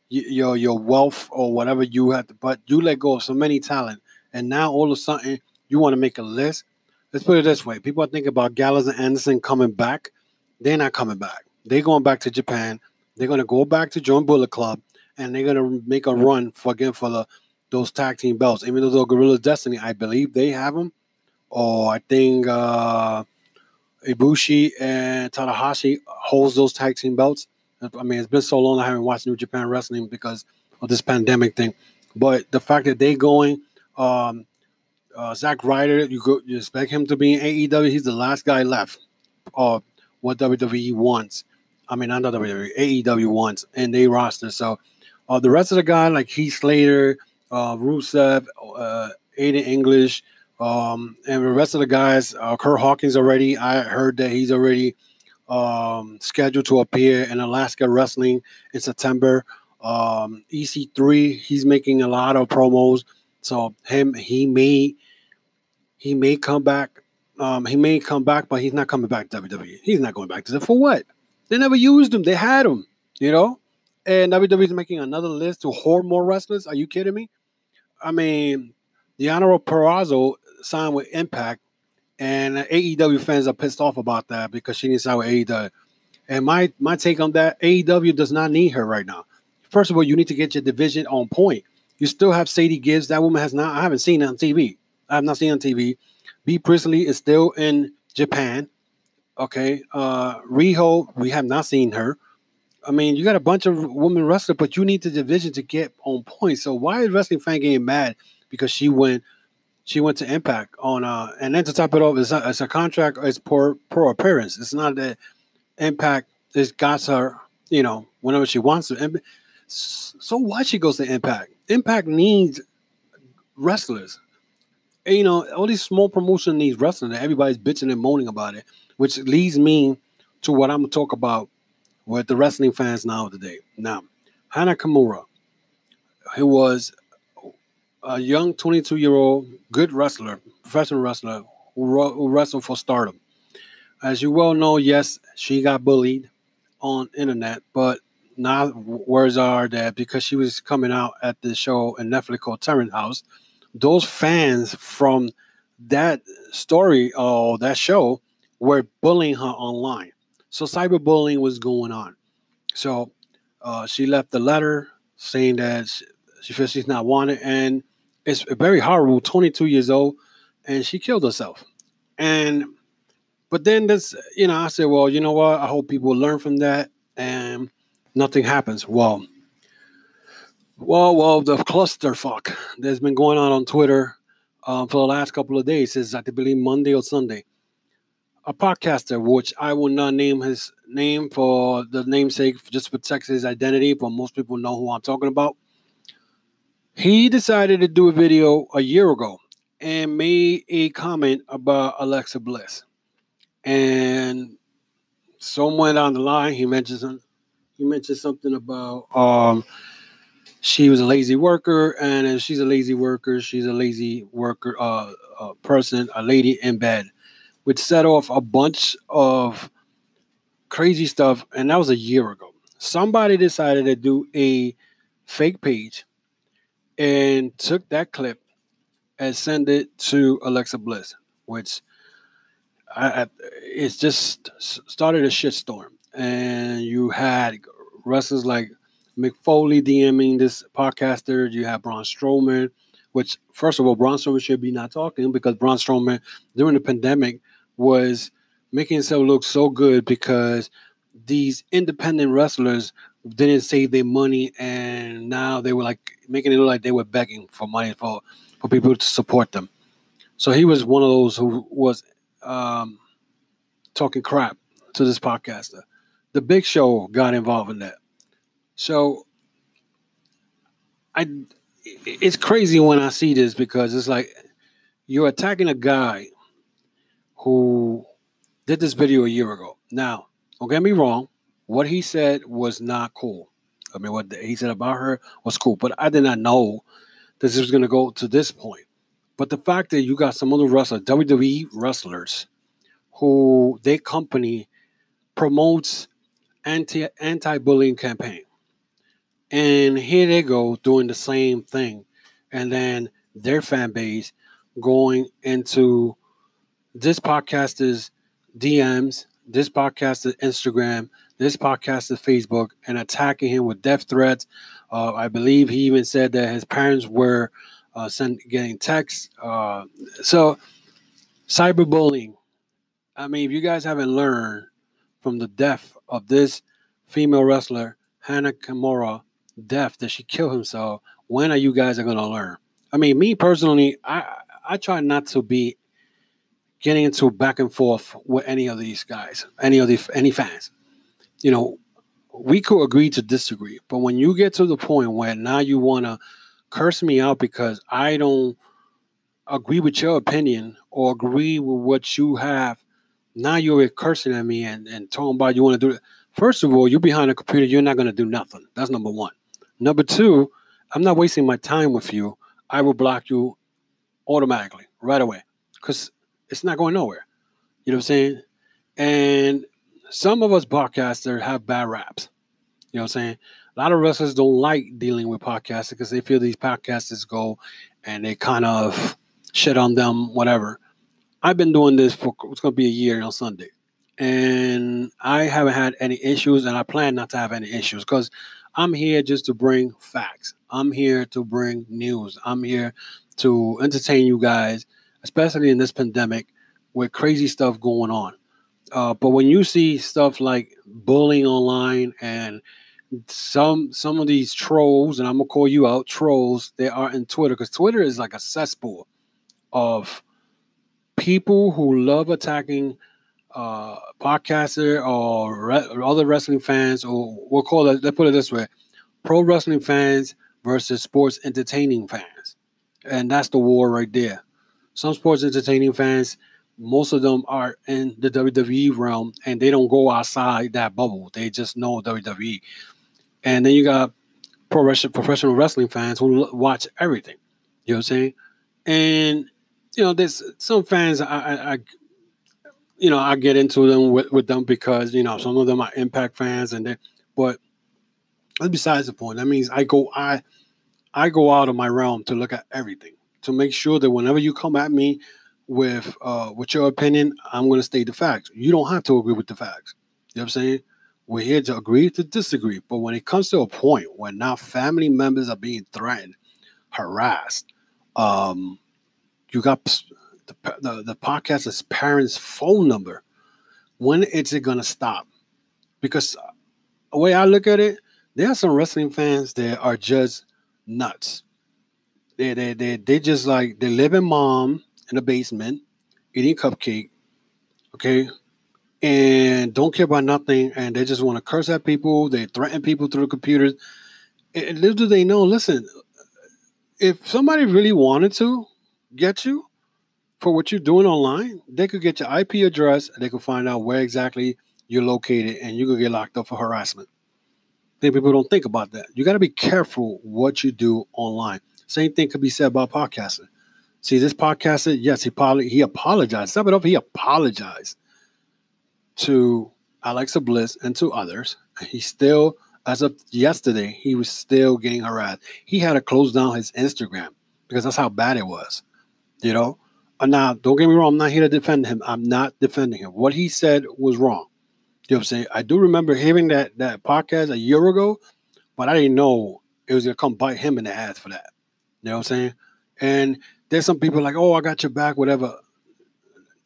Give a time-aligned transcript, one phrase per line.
[0.09, 3.59] your your wealth or whatever you have, to, but you let go of so many
[3.59, 6.63] talent, and now all of a sudden you want to make a list.
[7.11, 10.11] Let's put it this way: people are thinking about Gallows and Anderson coming back.
[10.61, 11.45] They're not coming back.
[11.65, 12.79] They're going back to Japan.
[13.17, 14.79] They're going to go back to join Bullet Club,
[15.17, 17.27] and they're going to make a run for again for the
[17.71, 18.63] those tag team belts.
[18.65, 20.93] Even though the Gorilla Destiny, I believe they have them,
[21.49, 22.47] or I think.
[22.47, 23.25] uh
[24.07, 27.47] Ibushi and Tanahashi holds those tag team belts.
[27.81, 30.45] I mean, it's been so long I haven't watched New Japan Wrestling because
[30.81, 31.73] of this pandemic thing.
[32.15, 33.61] But the fact that they going,
[33.97, 34.45] um,
[35.15, 37.89] uh, Zack Ryder, you go, you expect him to be in AEW.
[37.89, 38.99] He's the last guy left.
[39.55, 39.79] Uh,
[40.21, 41.43] what WWE wants.
[41.89, 44.51] I mean, not WWE, AEW wants, and they roster.
[44.51, 44.77] So,
[45.29, 47.17] uh, the rest of the guy like Heath Slater,
[47.51, 48.45] uh, Rusev,
[48.77, 50.23] uh, Aiden English,
[50.59, 53.57] um, and the rest of the guys, uh, Kurt Hawkins already.
[53.57, 54.95] I heard that he's already
[55.47, 58.41] um, scheduled to appear in Alaska Wrestling
[58.73, 59.45] in September.
[59.81, 63.03] Um, EC3, he's making a lot of promos.
[63.41, 64.95] So him, he may,
[65.97, 67.03] he may come back.
[67.39, 69.79] Um, he may come back, but he's not coming back to WWE.
[69.83, 71.05] He's not going back to them for what?
[71.49, 72.23] They never used him.
[72.23, 72.87] They had him,
[73.19, 73.59] you know.
[74.07, 76.65] And WWE is making another list to hoard more wrestlers.
[76.65, 77.29] Are you kidding me?
[78.01, 78.73] I mean,
[79.19, 81.61] Deonna Purrazzo signed with Impact,
[82.19, 85.71] and AEW fans are pissed off about that because she didn't sign with AEW.
[86.29, 89.25] And my my take on that, AEW does not need her right now.
[89.69, 91.63] First of all, you need to get your division on point.
[91.97, 93.07] You still have Sadie Gibbs.
[93.07, 93.75] That woman has not.
[93.75, 94.77] I haven't seen it on TV.
[95.09, 95.97] I have not seen on TV.
[96.45, 98.69] Bea Priestley is still in Japan.
[99.37, 99.83] Okay.
[99.93, 102.17] Uh Riho, we have not seen her.
[102.87, 105.61] I mean, you got a bunch of women wrestlers, but you need the division to
[105.61, 106.59] get on point.
[106.59, 108.15] So why is wrestling fan getting mad
[108.49, 109.23] because she went
[109.87, 112.59] she went to Impact on uh and then to top it off, it's a, it's
[112.59, 114.59] a contract, it's poor, per appearance.
[114.59, 115.17] It's not that
[115.77, 117.37] Impact is got her,
[117.69, 119.21] you know, whenever she wants to.
[119.67, 121.53] So why she goes to Impact?
[121.69, 122.59] Impact needs
[123.55, 124.19] wrestlers.
[125.05, 128.65] you know, all these small promotion needs wrestling, everybody's bitching and moaning about it,
[128.97, 129.97] which leads me
[130.41, 131.47] to what I'm gonna talk about
[132.05, 133.59] with the wrestling fans now today.
[133.77, 134.03] Now,
[134.49, 135.23] Hana Kimura,
[136.35, 136.91] who was
[138.03, 141.43] a young 22 year old good wrestler, professional wrestler
[141.75, 143.19] who, wrestled for Stardom.
[144.03, 146.29] As you well know, yes, she got bullied
[146.81, 147.99] on internet, but
[148.35, 152.61] now words are that because she was coming out at the show in Netflix called
[152.61, 153.23] Terrace House,
[153.73, 155.29] those fans from
[155.79, 158.21] that story or that show
[158.59, 160.11] were bullying her online.
[160.49, 162.15] So cyberbullying was going on.
[162.73, 163.11] So
[163.61, 166.05] uh, she left the letter saying that she,
[166.41, 167.83] she feels she's not wanted, and
[168.27, 169.21] it's very horrible.
[169.21, 170.15] 22 years old,
[170.65, 171.63] and she killed herself.
[172.17, 172.65] And
[173.49, 175.61] but then this, you know, I said, well, you know what?
[175.61, 177.71] I hope people learn from that, and
[178.13, 178.85] nothing happens.
[178.85, 179.25] Well,
[180.77, 184.15] well, well, the clusterfuck that's been going on on Twitter
[184.67, 187.45] um, for the last couple of days is, I believe, Monday or Sunday.
[188.45, 193.27] A podcaster, which I will not name his name for the namesake, just to protect
[193.27, 195.55] his identity, but most people know who I'm talking about.
[196.97, 199.37] He decided to do a video a year ago
[199.79, 202.85] and made a comment about Alexa Bliss.
[203.63, 204.57] And
[205.37, 207.19] somewhere down the line, he mentioned
[207.77, 209.63] he mentioned something about um,
[210.61, 214.75] she was a lazy worker, and if she's a lazy worker, she's a lazy worker
[214.79, 217.05] uh, uh, person, a lady in bed,
[217.65, 219.69] which set off a bunch of
[220.69, 221.45] crazy stuff.
[221.55, 222.55] And that was a year ago.
[222.79, 224.75] Somebody decided to do a
[225.27, 226.06] fake page
[226.97, 228.41] and took that clip
[229.19, 231.81] and sent it to Alexa Bliss, which
[232.95, 233.27] I, I,
[233.61, 235.89] it's just started a shitstorm.
[236.13, 237.59] And you had
[238.05, 238.71] wrestlers like
[239.17, 241.51] Mick Foley DMing this podcaster.
[241.51, 242.69] You have Braun Strowman,
[243.11, 246.19] which first of all, Braun Strowman should be not talking because Braun Strowman
[246.55, 247.39] during the pandemic
[247.77, 248.31] was
[248.71, 250.69] making himself look so good because
[251.25, 252.93] these independent wrestlers
[253.29, 257.03] didn't save their money and now they were like making it look like they were
[257.03, 258.21] begging for money for
[258.59, 259.69] for people to support them.
[260.37, 262.03] So he was one of those who was
[262.43, 262.99] um,
[263.93, 264.57] talking crap
[264.93, 265.81] to this podcaster.
[266.33, 267.95] The Big Show got involved in that.
[268.75, 269.25] So
[271.15, 271.27] I
[272.05, 274.29] it's crazy when I see this because it's like
[275.07, 276.27] you're attacking a guy
[277.35, 278.05] who
[278.65, 279.77] did this video a year ago.
[279.91, 280.27] Now,
[280.59, 281.29] don't get me wrong,
[281.67, 283.49] what he said was not cool.
[283.93, 286.83] I mean, what he said about her was cool, but I did not know
[287.39, 288.85] this was going to go to this point.
[289.37, 292.47] But the fact that you got some other wrestlers, WWE wrestlers,
[293.13, 294.67] who their company
[295.35, 296.07] promotes
[296.65, 298.41] anti anti bullying campaign.
[299.51, 302.05] And here they go doing the same thing.
[302.51, 304.33] And then their fan base
[304.81, 306.17] going into
[306.93, 308.11] this podcaster's
[308.57, 314.47] DMs, this podcaster's Instagram, this podcaster's Facebook, and attacking him with death threats.
[314.91, 317.51] Uh, I believe he even said that his parents were
[317.95, 319.29] uh, sent, getting texts.
[319.41, 319.85] Uh,
[320.21, 320.57] so,
[321.47, 322.33] cyberbullying.
[323.15, 324.65] I mean, if you guys haven't learned
[325.21, 326.61] from the death of this
[327.07, 329.21] female wrestler, Hana Kimura,
[329.65, 332.57] death that she killed herself, when are you guys are gonna learn?
[332.93, 334.35] I mean, me personally, I
[334.69, 335.77] I try not to be
[336.81, 340.71] getting into back and forth with any of these guys, any of the any fans.
[341.41, 341.77] You know,
[342.33, 345.79] we could agree to disagree, but when you get to the point where now you
[345.79, 346.19] want to
[346.69, 348.57] curse me out because I don't
[349.47, 352.83] agree with your opinion or agree with what you have,
[353.35, 356.01] now you're cursing at me and, and talking about you want to do it.
[356.33, 358.65] First of all, you're behind a computer, you're not going to do nothing.
[358.75, 359.31] That's number one.
[359.79, 360.51] Number two,
[360.93, 362.37] I'm not wasting my time with you.
[362.69, 363.57] I will block you
[364.27, 365.43] automatically right away
[365.75, 366.11] because
[366.49, 367.25] it's not going nowhere.
[367.85, 368.41] You know what I'm saying?
[368.97, 369.65] And
[370.09, 372.29] some of us podcasters have bad raps.
[372.91, 373.37] You know what I'm saying?
[373.75, 377.59] A lot of wrestlers don't like dealing with podcasters because they feel these podcasters go
[378.03, 379.15] and they kind of
[379.53, 380.79] shit on them, whatever.
[381.43, 383.69] I've been doing this for it's going to be a year on Sunday,
[384.17, 388.31] and I haven't had any issues, and I plan not to have any issues because
[388.75, 390.55] I'm here just to bring facts.
[390.71, 392.37] I'm here to bring news.
[392.43, 392.93] I'm here
[393.37, 394.85] to entertain you guys,
[395.27, 396.47] especially in this pandemic
[396.93, 398.33] with crazy stuff going on.
[398.93, 402.61] Uh, but when you see stuff like bullying online and
[403.27, 407.25] some some of these trolls, and I'm gonna call you out trolls, they are in
[407.25, 409.07] Twitter because Twitter is like a cesspool
[409.73, 410.23] of
[411.17, 412.97] people who love attacking
[413.53, 418.51] uh, podcaster or, re- other wrestling fans, or we'll call it, let's put it this
[418.51, 418.67] way
[419.23, 422.55] pro wrestling fans versus sports entertaining fans.
[423.03, 424.43] And that's the war right there.
[424.97, 426.37] Some sports entertaining fans,
[426.79, 431.29] most of them are in the WWE realm and they don't go outside that bubble.
[431.33, 432.59] They just know WWE.
[433.43, 434.11] And then you got
[434.71, 437.35] professional wrestling fans who watch everything.
[437.85, 438.33] You know what I'm saying?
[438.87, 439.45] And
[439.95, 441.77] you know, there's some fans I, I, I
[442.97, 445.79] you know, I get into them with, with them because you know some of them
[445.79, 446.97] are Impact fans, and they,
[447.35, 447.59] but
[448.71, 449.37] besides the point.
[449.37, 450.41] That means I go I
[451.13, 454.39] I go out of my realm to look at everything to make sure that whenever
[454.39, 455.19] you come at me
[455.67, 458.51] with uh with your opinion, I'm going to state the facts.
[458.53, 459.95] You don't have to agree with the facts.
[460.33, 460.79] You know what I'm saying?
[461.27, 462.81] We're here to agree to disagree.
[462.87, 466.35] But when it comes to a point where now family members are being threatened,
[466.89, 467.73] harassed,
[468.15, 468.79] um,
[469.51, 473.23] you got the, the, the podcast's parents' phone number.
[473.97, 475.27] When is it going to stop?
[475.99, 476.37] Because
[477.11, 477.99] the way I look at it,
[478.35, 480.45] there are some wrestling fans that are just
[480.85, 481.43] nuts.
[482.37, 485.81] They they they they just like they live in mom in the basement
[486.33, 487.09] eating cupcake,
[487.95, 488.29] okay,
[489.01, 492.29] and don't care about nothing, and they just want to curse at people.
[492.29, 493.73] They threaten people through the computers.
[494.53, 495.87] And little do they know, listen,
[496.99, 498.65] if somebody really wanted to
[499.15, 499.65] get you
[500.39, 503.67] for what you're doing online, they could get your IP address and they could find
[503.67, 507.09] out where exactly you're located, and you could get locked up for harassment.
[508.01, 509.07] I people don't think about that.
[509.15, 511.59] You got to be careful what you do online.
[511.87, 513.47] Same thing could be said about podcasting.
[514.01, 516.51] See, this podcaster, yes, he probably he apologized.
[516.51, 517.97] Step it up, he apologized
[519.17, 519.71] to
[520.03, 521.57] Alexa Bliss and to others.
[521.81, 525.41] He still, as of yesterday, he was still getting harassed.
[525.65, 527.29] He had to close down his Instagram
[527.67, 528.83] because that's how bad it was.
[529.41, 529.77] You know?
[530.19, 532.01] And now, don't get me wrong, I'm not here to defend him.
[532.05, 533.11] I'm not defending him.
[533.11, 534.47] What he said was wrong.
[535.07, 535.45] You know what I'm saying?
[535.53, 538.19] I do remember hearing that that podcast a year ago,
[538.75, 541.51] but I didn't know it was gonna come bite him in the ass for that.
[542.01, 542.53] You know what I'm saying?
[542.99, 545.55] And there's some people like, oh, I got your back, whatever.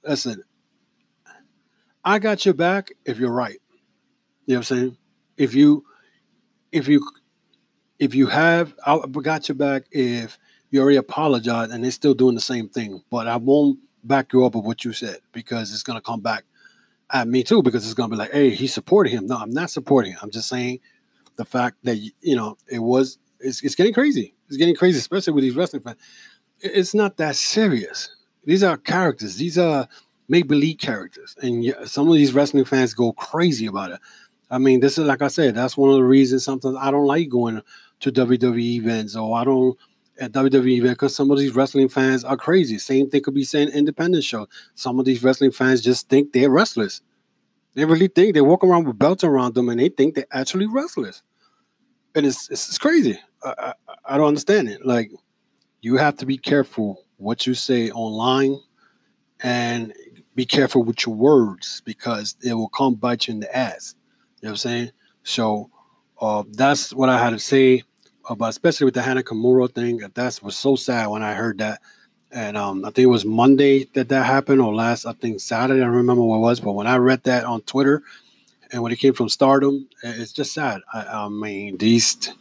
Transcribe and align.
Listen, 0.03 0.43
I 2.03 2.19
got 2.19 2.45
your 2.45 2.53
back 2.53 2.91
if 3.05 3.17
you're 3.17 3.31
right. 3.31 3.57
You 4.45 4.55
know 4.55 4.59
what 4.59 4.71
I'm 4.71 4.77
saying? 4.77 4.97
If 5.37 5.53
you 5.53 5.85
if 6.71 6.87
you 6.87 7.07
if 7.99 8.15
you 8.15 8.27
have 8.27 8.73
I 8.85 8.97
got 9.21 9.47
your 9.47 9.55
back 9.55 9.83
if 9.91 10.37
you 10.71 10.81
already 10.81 10.97
apologized 10.97 11.71
and 11.71 11.83
they're 11.83 11.91
still 11.91 12.13
doing 12.13 12.35
the 12.35 12.41
same 12.41 12.69
thing. 12.69 13.03
But 13.09 13.27
I 13.27 13.37
won't 13.37 13.79
back 14.03 14.33
you 14.33 14.45
up 14.45 14.55
of 14.55 14.65
what 14.65 14.83
you 14.83 14.93
said 14.93 15.17
because 15.31 15.71
it's 15.71 15.83
gonna 15.83 16.01
come 16.01 16.21
back 16.21 16.43
at 17.11 17.27
me 17.27 17.43
too 17.43 17.61
because 17.61 17.85
it's 17.85 17.93
gonna 17.93 18.09
be 18.09 18.15
like, 18.15 18.31
hey, 18.31 18.49
he's 18.49 18.73
supporting 18.73 19.13
him. 19.13 19.27
No, 19.27 19.37
I'm 19.37 19.51
not 19.51 19.69
supporting 19.69 20.13
him. 20.13 20.19
I'm 20.21 20.31
just 20.31 20.49
saying 20.49 20.79
the 21.35 21.45
fact 21.45 21.77
that 21.83 21.97
you 21.97 22.35
know 22.35 22.57
it 22.67 22.79
was 22.79 23.19
it's, 23.43 23.63
it's 23.63 23.75
getting 23.75 23.93
crazy. 23.93 24.33
It's 24.47 24.57
getting 24.57 24.75
crazy, 24.75 24.97
especially 24.99 25.33
with 25.33 25.43
these 25.43 25.55
wrestling 25.55 25.83
fans. 25.83 25.97
It's 26.59 26.93
not 26.93 27.17
that 27.17 27.35
serious. 27.35 28.15
These 28.43 28.63
are 28.63 28.77
characters. 28.77 29.37
These 29.37 29.57
are 29.57 29.87
make 30.27 30.47
believe 30.47 30.79
characters, 30.79 31.35
and 31.41 31.75
some 31.85 32.07
of 32.07 32.13
these 32.15 32.33
wrestling 32.33 32.65
fans 32.65 32.93
go 32.93 33.13
crazy 33.13 33.65
about 33.65 33.91
it. 33.91 33.99
I 34.49 34.57
mean, 34.57 34.79
this 34.79 34.97
is 34.97 35.05
like 35.05 35.21
I 35.21 35.27
said. 35.27 35.55
That's 35.55 35.77
one 35.77 35.89
of 35.89 35.95
the 35.95 36.03
reasons 36.03 36.43
sometimes 36.43 36.77
I 36.79 36.91
don't 36.91 37.05
like 37.05 37.29
going 37.29 37.61
to 38.01 38.11
WWE 38.11 38.75
events, 38.77 39.15
or 39.15 39.37
I 39.37 39.43
don't 39.43 39.77
at 40.19 40.31
WWE 40.33 40.77
event 40.77 40.93
because 40.93 41.15
some 41.15 41.31
of 41.31 41.39
these 41.39 41.55
wrestling 41.55 41.89
fans 41.89 42.23
are 42.23 42.37
crazy. 42.37 42.77
Same 42.77 43.09
thing 43.09 43.23
could 43.23 43.33
be 43.33 43.43
saying 43.43 43.69
independent 43.69 44.23
show. 44.23 44.47
Some 44.75 44.99
of 44.99 45.05
these 45.05 45.23
wrestling 45.23 45.51
fans 45.51 45.81
just 45.81 46.09
think 46.09 46.31
they're 46.31 46.49
wrestlers. 46.49 47.01
They 47.73 47.85
really 47.85 48.07
think 48.07 48.33
they 48.33 48.41
walk 48.41 48.63
around 48.63 48.85
with 48.85 48.99
belts 48.99 49.23
around 49.23 49.55
them 49.55 49.69
and 49.69 49.79
they 49.79 49.89
think 49.89 50.15
they're 50.15 50.25
actually 50.31 50.67
wrestlers. 50.67 51.23
And 52.13 52.25
it's 52.25 52.49
it's, 52.49 52.67
it's 52.69 52.77
crazy. 52.77 53.17
I, 53.43 53.73
I, 54.05 54.17
don't 54.17 54.27
understand 54.27 54.69
it. 54.69 54.85
Like 54.85 55.11
you 55.81 55.97
have 55.97 56.17
to 56.17 56.25
be 56.25 56.37
careful 56.37 57.03
what 57.17 57.47
you 57.47 57.53
say 57.53 57.89
online 57.91 58.59
and 59.43 59.93
be 60.35 60.45
careful 60.45 60.83
with 60.83 61.05
your 61.05 61.15
words 61.15 61.81
because 61.85 62.35
it 62.43 62.53
will 62.53 62.69
come 62.69 62.95
bite 62.95 63.27
you 63.27 63.33
in 63.33 63.39
the 63.39 63.55
ass. 63.55 63.95
You 64.41 64.47
know 64.47 64.49
what 64.49 64.51
I'm 64.51 64.57
saying? 64.57 64.91
So 65.23 65.69
uh, 66.19 66.43
that's 66.51 66.93
what 66.93 67.09
I 67.09 67.17
had 67.17 67.31
to 67.31 67.39
say 67.39 67.83
about, 68.29 68.49
especially 68.49 68.85
with 68.85 68.93
the 68.93 69.01
Hana 69.01 69.23
Kimura 69.23 69.73
thing. 69.73 69.97
That 69.97 70.39
was 70.41 70.55
so 70.55 70.75
sad 70.75 71.07
when 71.07 71.23
I 71.23 71.33
heard 71.33 71.57
that. 71.59 71.81
And 72.31 72.55
um, 72.55 72.85
I 72.85 72.89
think 72.89 73.05
it 73.05 73.07
was 73.07 73.25
Monday 73.25 73.85
that 73.93 74.07
that 74.09 74.25
happened, 74.25 74.61
or 74.61 74.73
last, 74.73 75.05
I 75.05 75.11
think 75.13 75.41
Saturday. 75.41 75.81
I 75.81 75.85
don't 75.85 75.95
remember 75.95 76.23
what 76.23 76.37
it 76.37 76.41
was, 76.41 76.59
but 76.61 76.73
when 76.73 76.87
I 76.87 76.95
read 76.95 77.23
that 77.23 77.43
on 77.43 77.61
Twitter, 77.61 78.03
and 78.71 78.81
when 78.81 78.93
it 78.93 78.99
came 78.99 79.13
from 79.13 79.27
Stardom, 79.27 79.89
it's 80.01 80.31
just 80.31 80.53
sad. 80.53 80.79
I, 80.93 81.01
I 81.01 81.27
mean, 81.27 81.77
these 81.77 82.31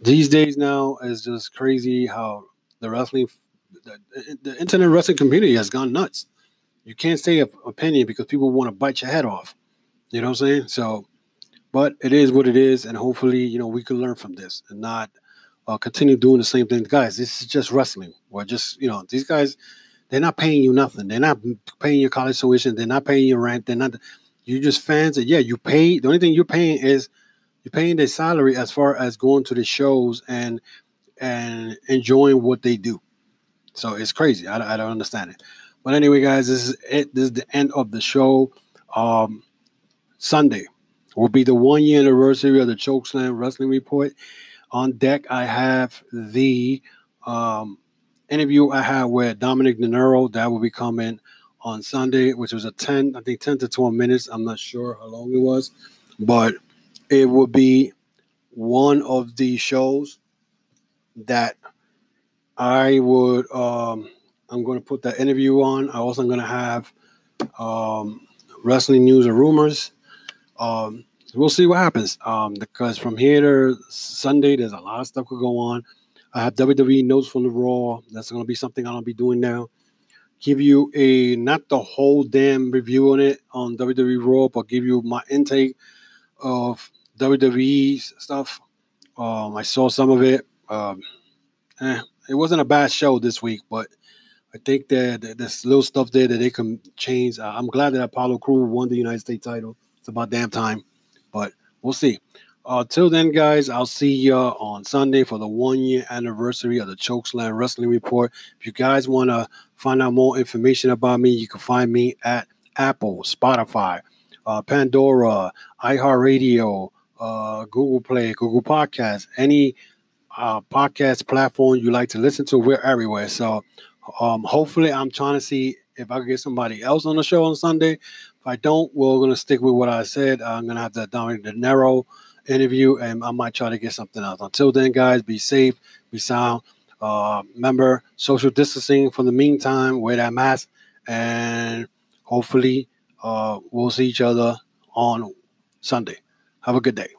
these 0.00 0.28
days 0.28 0.56
now 0.56 0.98
is 1.02 1.22
just 1.22 1.54
crazy 1.54 2.06
how 2.06 2.44
the 2.80 2.90
wrestling, 2.90 3.28
the, 3.84 3.98
the 4.42 4.60
internet 4.60 4.88
wrestling 4.88 5.16
community 5.16 5.54
has 5.56 5.70
gone 5.70 5.92
nuts. 5.92 6.26
You 6.84 6.94
can't 6.94 7.20
say 7.20 7.40
an 7.40 7.48
opinion 7.66 8.06
because 8.06 8.26
people 8.26 8.50
want 8.50 8.68
to 8.68 8.72
bite 8.72 9.02
your 9.02 9.10
head 9.10 9.24
off. 9.24 9.54
You 10.10 10.20
know 10.22 10.28
what 10.28 10.40
I'm 10.40 10.46
saying? 10.46 10.68
So 10.68 11.04
but 11.72 11.94
it 12.02 12.12
is 12.12 12.32
what 12.32 12.48
it 12.48 12.56
is, 12.56 12.86
and 12.86 12.96
hopefully, 12.96 13.40
you 13.40 13.58
know, 13.58 13.66
we 13.66 13.82
can 13.82 14.00
learn 14.00 14.14
from 14.14 14.34
this 14.34 14.62
and 14.70 14.80
not 14.80 15.10
uh, 15.66 15.76
continue 15.76 16.16
doing 16.16 16.38
the 16.38 16.44
same 16.44 16.66
thing. 16.66 16.82
Guys, 16.84 17.16
this 17.16 17.42
is 17.42 17.46
just 17.46 17.70
wrestling. 17.70 18.12
We're 18.30 18.44
just, 18.44 18.80
you 18.80 18.88
know, 18.88 19.04
these 19.08 19.24
guys, 19.24 19.56
they're 20.08 20.20
not 20.20 20.38
paying 20.38 20.62
you 20.62 20.72
nothing. 20.72 21.08
They're 21.08 21.20
not 21.20 21.38
paying 21.80 22.00
your 22.00 22.10
college 22.10 22.40
tuition. 22.40 22.74
They're 22.74 22.86
not 22.86 23.04
paying 23.04 23.28
your 23.28 23.40
rent. 23.40 23.66
They're 23.66 23.76
not. 23.76 23.94
You're 24.44 24.62
just 24.62 24.80
fans. 24.80 25.18
And 25.18 25.26
yeah, 25.28 25.38
you 25.38 25.58
pay. 25.58 25.98
The 25.98 26.08
only 26.08 26.18
thing 26.18 26.32
you're 26.32 26.46
paying 26.46 26.78
is 26.78 27.10
you're 27.62 27.70
paying 27.70 27.96
their 27.96 28.06
salary 28.06 28.56
as 28.56 28.70
far 28.70 28.96
as 28.96 29.16
going 29.16 29.44
to 29.44 29.54
the 29.54 29.64
shows 29.64 30.22
and 30.28 30.60
and 31.20 31.76
enjoying 31.88 32.42
what 32.42 32.62
they 32.62 32.76
do. 32.76 33.00
So 33.74 33.94
it's 33.94 34.12
crazy. 34.12 34.46
I, 34.46 34.74
I 34.74 34.76
don't 34.76 34.90
understand 34.90 35.30
it. 35.30 35.42
But 35.84 35.94
anyway, 35.94 36.20
guys, 36.20 36.48
this 36.48 36.68
is 36.68 36.76
it. 36.88 37.14
This 37.14 37.24
is 37.24 37.32
the 37.32 37.56
end 37.56 37.72
of 37.72 37.90
the 37.90 38.00
show. 38.00 38.52
Um, 38.94 39.42
Sunday, 40.18 40.66
will 41.18 41.28
be 41.28 41.44
the 41.44 41.54
one 41.54 41.82
year 41.82 42.00
anniversary 42.00 42.60
of 42.60 42.68
the 42.68 42.74
Chokeslam 42.74 43.36
Wrestling 43.36 43.68
Report. 43.68 44.12
On 44.70 44.92
deck, 44.92 45.26
I 45.30 45.44
have 45.44 46.02
the 46.12 46.80
um, 47.26 47.78
interview 48.28 48.70
I 48.70 48.82
had 48.82 49.04
with 49.04 49.38
Dominic 49.38 49.80
De 49.80 49.86
Niro. 49.86 50.30
That 50.32 50.50
will 50.50 50.60
be 50.60 50.70
coming 50.70 51.20
on 51.62 51.82
Sunday, 51.82 52.34
which 52.34 52.52
was 52.52 52.64
a 52.64 52.72
10, 52.72 53.16
I 53.16 53.20
think 53.20 53.40
10 53.40 53.58
to 53.58 53.68
12 53.68 53.94
minutes. 53.94 54.28
I'm 54.28 54.44
not 54.44 54.58
sure 54.58 54.96
how 55.00 55.06
long 55.06 55.32
it 55.32 55.40
was, 55.40 55.72
but 56.20 56.54
it 57.10 57.28
would 57.28 57.52
be 57.52 57.92
one 58.50 59.02
of 59.02 59.36
the 59.36 59.56
shows 59.56 60.18
that 61.16 61.56
I 62.56 62.98
would 63.00 63.50
um, 63.52 64.08
I'm 64.50 64.64
going 64.64 64.78
to 64.78 64.84
put 64.84 65.02
that 65.02 65.20
interview 65.20 65.60
on. 65.60 65.90
I 65.90 65.98
also 65.98 66.22
going 66.24 66.40
to 66.40 66.46
have 66.46 66.92
um, 67.58 68.26
wrestling 68.64 69.04
news 69.04 69.26
or 69.26 69.34
rumors. 69.34 69.92
Um, 70.58 71.04
we'll 71.34 71.48
see 71.48 71.66
what 71.66 71.78
happens. 71.78 72.18
Um, 72.24 72.54
because 72.54 72.98
from 72.98 73.16
here 73.16 73.40
to 73.40 73.76
Sunday, 73.88 74.56
there's 74.56 74.72
a 74.72 74.78
lot 74.78 75.00
of 75.00 75.06
stuff 75.06 75.26
could 75.26 75.40
go 75.40 75.58
on. 75.58 75.84
I 76.34 76.42
have 76.44 76.54
WWE 76.54 77.04
notes 77.04 77.28
from 77.28 77.42
the 77.42 77.50
Raw. 77.50 78.00
That's 78.10 78.30
going 78.30 78.42
to 78.42 78.46
be 78.46 78.54
something 78.54 78.84
to 78.84 79.02
be 79.02 79.14
doing 79.14 79.40
now. 79.40 79.68
Give 80.40 80.60
you 80.60 80.90
a 80.94 81.36
not 81.36 81.68
the 81.68 81.78
whole 81.78 82.22
damn 82.22 82.70
review 82.70 83.12
on 83.12 83.20
it 83.20 83.40
on 83.52 83.76
WWE 83.76 84.24
Raw, 84.24 84.48
but 84.48 84.68
give 84.68 84.84
you 84.84 85.02
my 85.02 85.22
intake 85.30 85.76
of 86.40 86.90
WWE 87.18 88.00
stuff. 88.20 88.60
Um, 89.16 89.56
I 89.56 89.62
saw 89.62 89.88
some 89.88 90.10
of 90.10 90.22
it. 90.22 90.46
Um, 90.68 91.00
eh, 91.80 92.00
it 92.28 92.34
wasn't 92.34 92.60
a 92.60 92.64
bad 92.64 92.92
show 92.92 93.18
this 93.18 93.42
week, 93.42 93.60
but 93.70 93.88
I 94.54 94.58
think 94.58 94.88
that 94.88 95.34
there's 95.36 95.64
little 95.66 95.82
stuff 95.82 96.10
there 96.10 96.28
that 96.28 96.38
they 96.38 96.50
can 96.50 96.80
change. 96.96 97.38
Uh, 97.38 97.52
I'm 97.54 97.66
glad 97.66 97.90
that 97.94 98.02
Apollo 98.02 98.38
Crew 98.38 98.64
won 98.64 98.88
the 98.88 98.96
United 98.96 99.20
States 99.20 99.44
title. 99.44 99.76
It's 99.98 100.08
about 100.08 100.30
damn 100.30 100.50
time, 100.50 100.84
but 101.32 101.52
we'll 101.82 101.92
see. 101.92 102.18
Uh, 102.64 102.84
till 102.84 103.08
then, 103.08 103.32
guys, 103.32 103.70
I'll 103.70 103.86
see 103.86 104.12
you 104.12 104.34
on 104.34 104.84
Sunday 104.84 105.24
for 105.24 105.38
the 105.38 105.48
one 105.48 105.78
year 105.78 106.04
anniversary 106.10 106.78
of 106.78 106.86
the 106.86 106.96
Chokeslam 106.96 107.56
Wrestling 107.56 107.88
Report. 107.88 108.30
If 108.60 108.66
you 108.66 108.72
guys 108.72 109.08
want 109.08 109.30
to 109.30 109.48
find 109.76 110.02
out 110.02 110.12
more 110.12 110.36
information 110.36 110.90
about 110.90 111.20
me, 111.20 111.30
you 111.30 111.48
can 111.48 111.60
find 111.60 111.90
me 111.90 112.16
at 112.24 112.46
Apple, 112.76 113.22
Spotify, 113.22 114.02
uh, 114.46 114.60
Pandora, 114.60 115.50
iHeartRadio, 115.82 116.90
uh, 117.18 117.64
Google 117.66 118.00
Play, 118.00 118.32
Google 118.32 118.62
Podcasts, 118.62 119.26
any 119.36 119.74
uh, 120.36 120.60
podcast 120.60 121.26
platform 121.26 121.78
you 121.78 121.90
like 121.90 122.08
to 122.10 122.18
listen 122.18 122.46
to, 122.46 122.58
we're 122.58 122.80
everywhere. 122.80 123.28
So 123.28 123.64
um, 124.20 124.44
hopefully, 124.44 124.92
I'm 124.92 125.10
trying 125.10 125.34
to 125.34 125.40
see 125.40 125.76
if 125.96 126.10
I 126.10 126.18
can 126.18 126.28
get 126.28 126.40
somebody 126.40 126.82
else 126.82 127.06
on 127.06 127.16
the 127.16 127.24
show 127.24 127.44
on 127.44 127.56
Sunday. 127.56 127.92
If 127.92 128.46
I 128.46 128.56
don't, 128.56 128.94
we're 128.94 129.18
going 129.18 129.30
to 129.30 129.36
stick 129.36 129.60
with 129.60 129.74
what 129.74 129.88
I 129.88 130.04
said. 130.04 130.40
I'm 130.40 130.64
going 130.64 130.76
to 130.76 130.82
have 130.82 130.92
the 130.92 131.06
Dominic 131.08 131.42
De 131.42 131.52
Niro 131.52 132.04
interview, 132.48 132.96
and 132.96 133.22
I 133.22 133.32
might 133.32 133.54
try 133.54 133.68
to 133.68 133.78
get 133.78 133.92
something 133.92 134.22
else. 134.22 134.40
Until 134.40 134.72
then, 134.72 134.92
guys, 134.92 135.22
be 135.22 135.38
safe, 135.38 135.78
be 136.10 136.18
sound. 136.18 136.62
Uh, 137.00 137.42
remember 137.54 138.02
social 138.16 138.50
distancing 138.50 139.10
for 139.10 139.22
the 139.22 139.32
meantime. 139.32 140.00
Wear 140.00 140.16
that 140.16 140.32
mask, 140.32 140.68
and 141.06 141.88
hopefully, 142.22 142.88
uh, 143.22 143.58
we'll 143.70 143.90
see 143.90 144.06
each 144.06 144.20
other 144.20 144.56
on 144.94 145.34
Sunday. 145.80 146.16
Have 146.68 146.76
a 146.76 146.80
good 146.82 146.94
day. 146.96 147.17